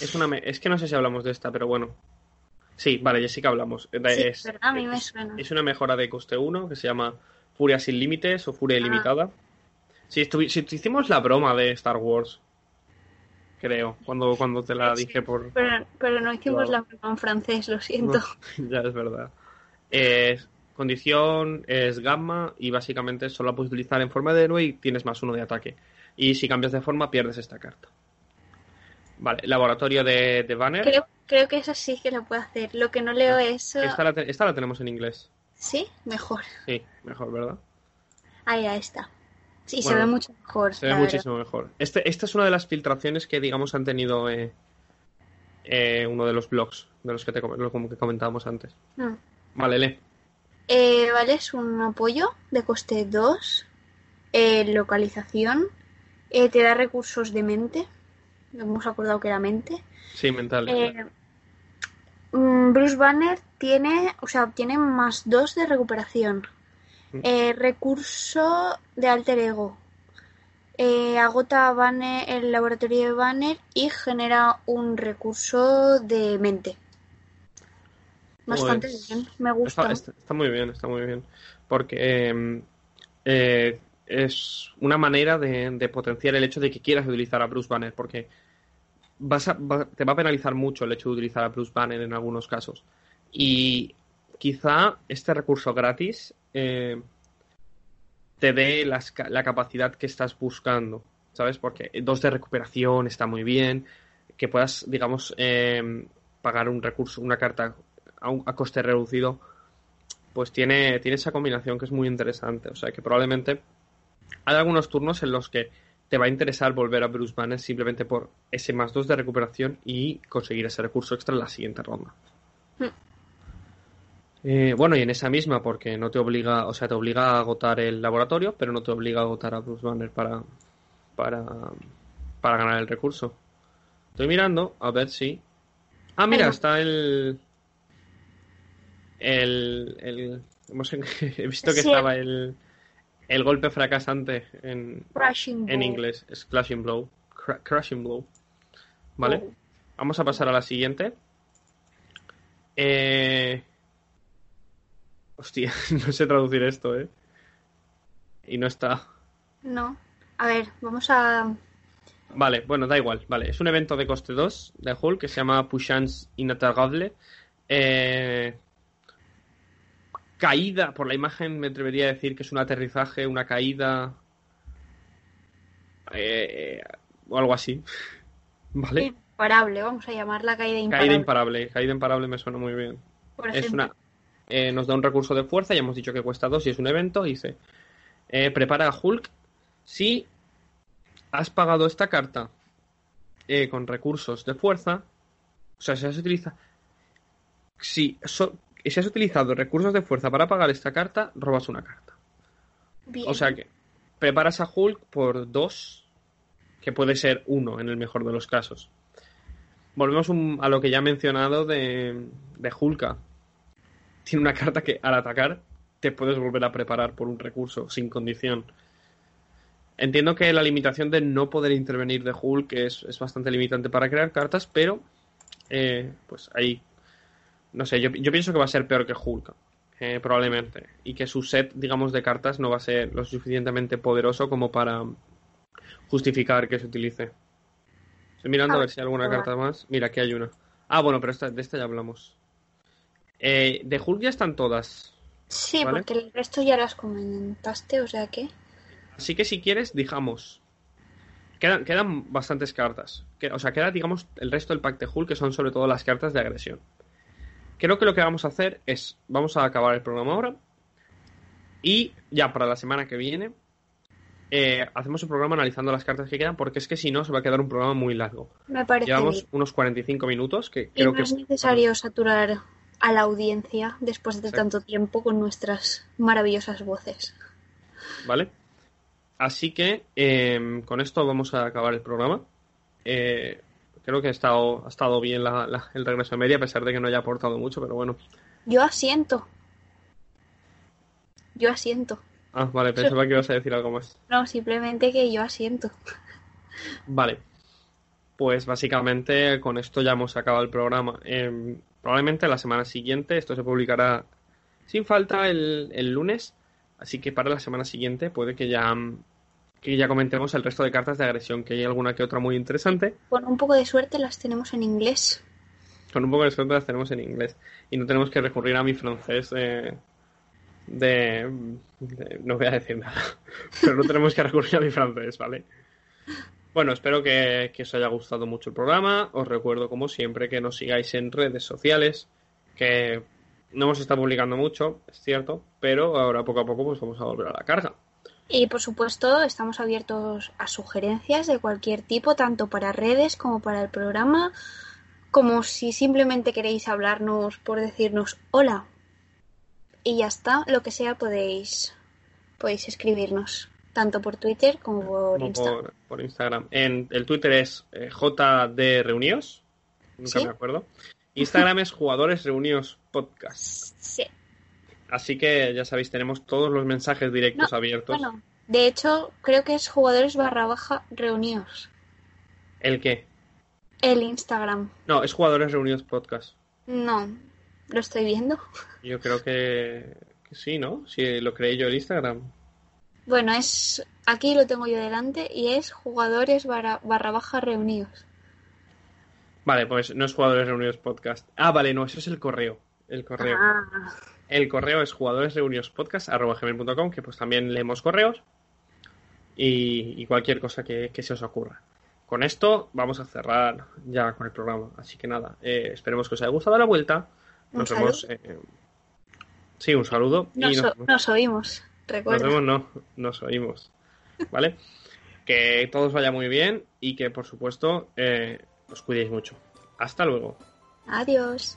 [0.00, 1.94] Es, una me- es que no sé si hablamos de esta, pero bueno.
[2.76, 3.90] Sí, vale, ya sí que hablamos.
[3.92, 4.60] Eh, Sí, es, ¿verdad?
[4.70, 5.34] A mí me suena.
[5.36, 7.16] es una mejora de coste 1 que se llama
[7.58, 8.80] Furia sin límites o Furia Ah.
[8.80, 9.30] ilimitada.
[10.08, 12.40] Si, si hicimos la broma de Star Wars,
[13.60, 15.52] creo, cuando, cuando te la Sí, dije por...
[15.52, 16.72] Pero, pero no hicimos Wow.
[16.72, 18.18] la en francés, lo siento.
[18.58, 19.30] ya es verdad.
[19.90, 24.72] Es- condición es gamma y básicamente solo la puedes utilizar en forma de héroe y
[24.74, 25.76] tienes más uno de ataque.
[26.16, 27.88] Y si cambias de forma pierdes esta carta.
[29.18, 30.84] Vale, laboratorio de, de Banner.
[30.84, 32.74] Creo, creo que eso sí que lo puedo hacer.
[32.74, 33.74] Lo que no leo es...
[33.74, 35.30] uh, Esta la, esta la tenemos en inglés.
[35.54, 36.40] Sí, mejor.
[36.66, 37.58] Sí, mejor, ¿verdad?
[38.44, 39.08] Ahí, ahí está.
[39.70, 40.74] Sí, se ve mucho mejor.
[40.74, 41.70] Se ve muchísimo mejor.
[41.78, 44.52] Este, esta es una de las filtraciones que, digamos, han tenido eh,
[45.64, 48.74] eh, uno de los blogs de los que, te, com- lo como que comentábamos antes.
[48.96, 49.12] Mm.
[49.54, 49.98] Vale, lee.
[50.68, 53.66] Eh, vale, es un apoyo de coste 2.
[54.32, 55.66] eh, localización.
[56.30, 57.86] eh, te da recursos de mente.
[58.56, 59.82] Hemos acordado que era mente.
[60.14, 60.68] Sí, mental.
[60.68, 61.06] Eh,
[62.32, 66.46] mm, Bruce Banner tiene, o sea, obtiene más 2 de recuperación.
[67.22, 69.76] Eh, recurso de alter ego.
[70.78, 76.76] Eh, agota a Banner, el laboratorio de Banner y genera un recurso de mente.
[78.46, 79.82] Bastante Pues, bien, me gusta.
[79.82, 81.22] Está, está- está muy bien, está muy bien.
[81.68, 82.62] Porque eh,
[83.24, 87.68] eh, es una manera de, de potenciar el hecho de que quieras utilizar a Bruce
[87.68, 87.94] Banner.
[87.94, 88.28] Porque
[89.18, 92.00] vas a- va- te va a penalizar mucho el hecho de utilizar a Bruce Banner
[92.02, 92.84] en algunos casos.
[93.32, 93.94] Y
[94.40, 97.00] quizá este recurso gratis eh,
[98.38, 101.04] te dé la capacidad que estás buscando.
[101.32, 101.58] ¿Sabes?
[101.58, 103.86] Porque dos de recuperación está muy bien.
[104.36, 106.06] Que puedas, digamos, eh,
[106.42, 107.76] pagar un recurso, una carta
[108.20, 109.38] a, un- a coste reducido,
[110.32, 112.68] pues tiene, tiene esa combinación que es muy interesante.
[112.70, 113.60] O sea que probablemente
[114.44, 115.70] hay algunos turnos en los que
[116.08, 119.78] te va a interesar volver a Bruce Banner simplemente por ese más 2 de recuperación
[119.84, 122.12] y conseguir ese recurso extra en la siguiente ronda.
[122.78, 122.86] Hmm.
[124.42, 127.40] Eh, bueno, y en esa misma, porque no te obliga, o sea, te obliga a
[127.40, 130.42] agotar el laboratorio, pero no te obliga a agotar a Bruce Banner para,
[131.14, 131.44] para,
[132.40, 133.34] para ganar el recurso.
[134.12, 135.40] Estoy mirando a ver si.
[136.16, 137.38] Ah, mira, está el.
[139.18, 139.96] El.
[140.00, 140.92] el hemos-
[141.38, 141.88] he visto que Sí.
[141.88, 142.54] estaba el.
[143.28, 146.24] El golpe fracasante en, Crashing en inglés.
[146.28, 147.08] Es Clashing Blow.
[147.32, 148.24] Cra- crashing Blow.
[149.16, 149.36] ¿Vale?
[149.46, 149.54] Oh.
[149.98, 151.12] Vamos a pasar a la siguiente.
[152.74, 153.62] Eh...
[155.40, 155.72] Hostia,
[156.06, 157.08] no sé traducir esto, ¿eh?
[158.46, 159.06] Y no está.
[159.62, 159.96] No.
[160.36, 161.56] A ver, vamos a.
[162.34, 163.24] Vale, bueno, da igual.
[163.26, 167.14] Vale, es un evento de coste 2 de Hulk que se llama Puissance Inattagable.
[167.70, 168.54] Eh,
[170.36, 174.12] caída, por la imagen me atrevería a decir que es un aterrizaje, una caída
[176.12, 176.82] eh,
[177.30, 177.82] o algo así.
[178.74, 179.04] ¿Vale?
[179.04, 181.08] Imparable, vamos a llamarla caída imparable.
[181.08, 182.98] Caída imparable, caída imparable me suena muy bien.
[183.54, 183.90] es una,
[184.50, 186.78] eh, nos da un recurso de fuerza, ya hemos dicho que cuesta dos y es
[186.78, 187.56] un evento, dice,
[188.28, 189.30] eh, prepara a Hulk
[189.84, 190.26] si
[191.32, 192.50] has pagado esta carta
[193.48, 195.02] eh, con recursos de fuerza,
[195.78, 196.56] o sea, si has utilizado,
[197.78, 202.14] si, si has utilizado recursos de fuerza para pagar esta carta, robas una carta.
[203.26, 203.66] O sea que
[204.18, 206.04] preparas a Hulk por dos,
[206.80, 208.90] que puede ser uno en el mejor de los casos.
[209.96, 210.30] Volvemos
[210.60, 212.26] a lo que ya he mencionado de,
[212.58, 213.16] de Hulka.
[214.30, 215.60] Tiene una carta que al atacar
[215.98, 218.64] te puedes volver a preparar por un recurso sin condición.
[219.98, 224.08] Entiendo que la limitación de no poder intervenir de Hulk es, es bastante limitante para
[224.08, 225.02] crear cartas, pero
[225.68, 226.80] eh, pues ahí,
[227.72, 229.52] no sé, yo, yo, pienso que va a ser peor que Hulk,
[229.98, 233.98] eh, probablemente, y que su set, digamos, de cartas no va a ser lo suficientemente
[233.98, 235.04] poderoso como para
[236.06, 237.32] justificar que se utilice.
[238.36, 239.86] Estoy mirando a ver si hay alguna carta más.
[239.90, 240.50] Mira, aquí hay una.
[240.86, 242.39] Ah, bueno, pero esta, de esta ya hablamos.
[243.40, 245.14] Eh, de Hulk ya están todas.
[245.48, 248.48] Sí, porque el resto ya las comentaste, o sea que.
[249.16, 250.60] Así que si quieres, dijamos.
[251.58, 253.26] Quedan, quedan bastantes cartas.
[253.52, 256.04] o sea, queda, digamos, el resto del pack de Hulk, que son sobre todo las
[256.04, 256.80] cartas de agresión.
[257.78, 259.18] Creo que lo que vamos a hacer es.
[259.28, 260.56] Vamos a acabar el programa ahora.
[261.82, 263.52] Y ya para la semana que viene.
[264.52, 267.30] Eh, hacemos un programa analizando las cartas que quedan, porque es que si no, se
[267.30, 268.50] va a quedar un programa muy largo.
[268.66, 269.06] Me parece.
[269.06, 272.58] Llevamos unos 45 minutos que creo no que es necesario saturar
[273.00, 277.34] a la audiencia después de tanto tiempo con nuestras maravillosas voces.
[278.26, 278.50] ¿Vale?
[279.38, 282.42] Así que em, con esto vamos a acabar el programa.
[283.04, 283.60] Eh,
[284.04, 285.42] creo que ha estado, ha estado bien
[285.94, 288.16] el regreso a media, a pesar de que no haya aportado mucho, pero bueno.
[288.66, 289.46] Yo asiento.
[291.54, 292.20] Yo asiento.
[292.52, 294.16] Ah, vale, pensaba que ibas a decir algo más.
[294.28, 295.90] No, simplemente que yo asiento.
[297.06, 297.38] Vale.
[298.40, 301.20] Pues básicamente con esto ya hemos acabado el programa.
[301.26, 303.36] Eh, probablemente la semana siguiente.
[303.36, 304.24] Esto se publicará
[304.86, 306.54] sin falta el, el, lunes.
[306.98, 308.94] Así que para la semana siguiente puede que ya,
[309.82, 312.56] que ya comentemos el resto de cartas de agresión, que hay alguna que otra muy
[312.56, 313.14] interesante.
[313.28, 315.44] Con un poco de suerte las tenemos en inglés.
[316.10, 317.58] Con un poco de suerte las tenemos en inglés.
[317.90, 319.98] Y no tenemos que recurrir a mi francés de,
[320.86, 321.42] de,
[322.42, 323.20] no voy a decir nada.
[323.82, 325.64] Pero no tenemos que recurrir a mi francés, ¿vale?
[326.72, 329.30] Bueno, espero que, os haya gustado mucho el programa.
[329.32, 332.28] Os recuerdo, como siempre, que nos sigáis en redes sociales,
[332.76, 333.22] que
[333.72, 337.24] no hemos estado publicando mucho, es cierto, pero ahora poco a poco pues vamos a
[337.24, 337.94] volver a la carga.
[338.48, 343.82] Y por supuesto, estamos abiertos a sugerencias de cualquier tipo, tanto para redes como para
[343.82, 344.52] el programa,
[345.30, 348.86] como si simplemente queréis hablarnos por decirnos hola.
[350.02, 351.94] Y ya está, lo que sea podéis
[352.58, 355.90] podéis escribirnos tanto por Twitter como por Instagram.
[356.08, 356.68] Por, Instagram.
[356.70, 359.62] En, el Twitter es eh, JD Reunidos,
[360.18, 360.84] nunca me acuerdo.
[361.34, 363.94] Instagram es Jugadores Reunidos Podcast.
[363.98, 364.24] Sí.
[365.08, 368.18] Así que ya sabéis, tenemos todos los mensajes directos abiertos.
[368.18, 371.90] Bueno, de hecho, creo que es Jugadores barra baja Reunidos.
[372.80, 373.26] ¿El qué?
[374.00, 374.90] El Instagram.
[375.06, 376.54] No, es Jugadores Reunidos Podcast.
[376.86, 377.28] No,
[377.88, 378.58] lo estoy viendo.
[379.02, 380.16] Yo creo que,
[380.48, 381.06] que sí, ¿no?
[381.06, 382.42] Si lo creé yo el Instagram.
[383.30, 388.26] Bueno, es aquí lo tengo yo delante y es jugadores barra, baja reunidos.
[389.64, 391.48] Vale, pues no es jugadores reunidos podcast.
[391.54, 392.80] Ah, vale, no, eso es el correo.
[393.06, 393.56] El correo.
[393.56, 393.84] Ah.
[394.48, 398.42] El correo es jugadores reunidos podcast gmail.com, que pues también leemos correos
[399.54, 401.82] y, cualquier cosa que, se os ocurra.
[402.26, 404.90] Con esto vamos a cerrar ya con el programa.
[404.96, 407.28] Así que nada, eh, esperemos que os haya gustado la vuelta.
[407.70, 408.26] Nos vemos.
[408.28, 408.58] Eh,
[409.78, 410.48] sí, un saludo.
[411.06, 411.84] nos oímos.
[412.12, 413.90] Nos vemos, no, nos oímos.
[414.50, 414.76] ¿Vale?
[415.50, 418.58] que todos vaya muy bien y que, por supuesto, eh,
[418.88, 419.56] os cuidéis mucho.
[419.98, 420.56] Hasta luego.
[421.08, 421.76] Adiós.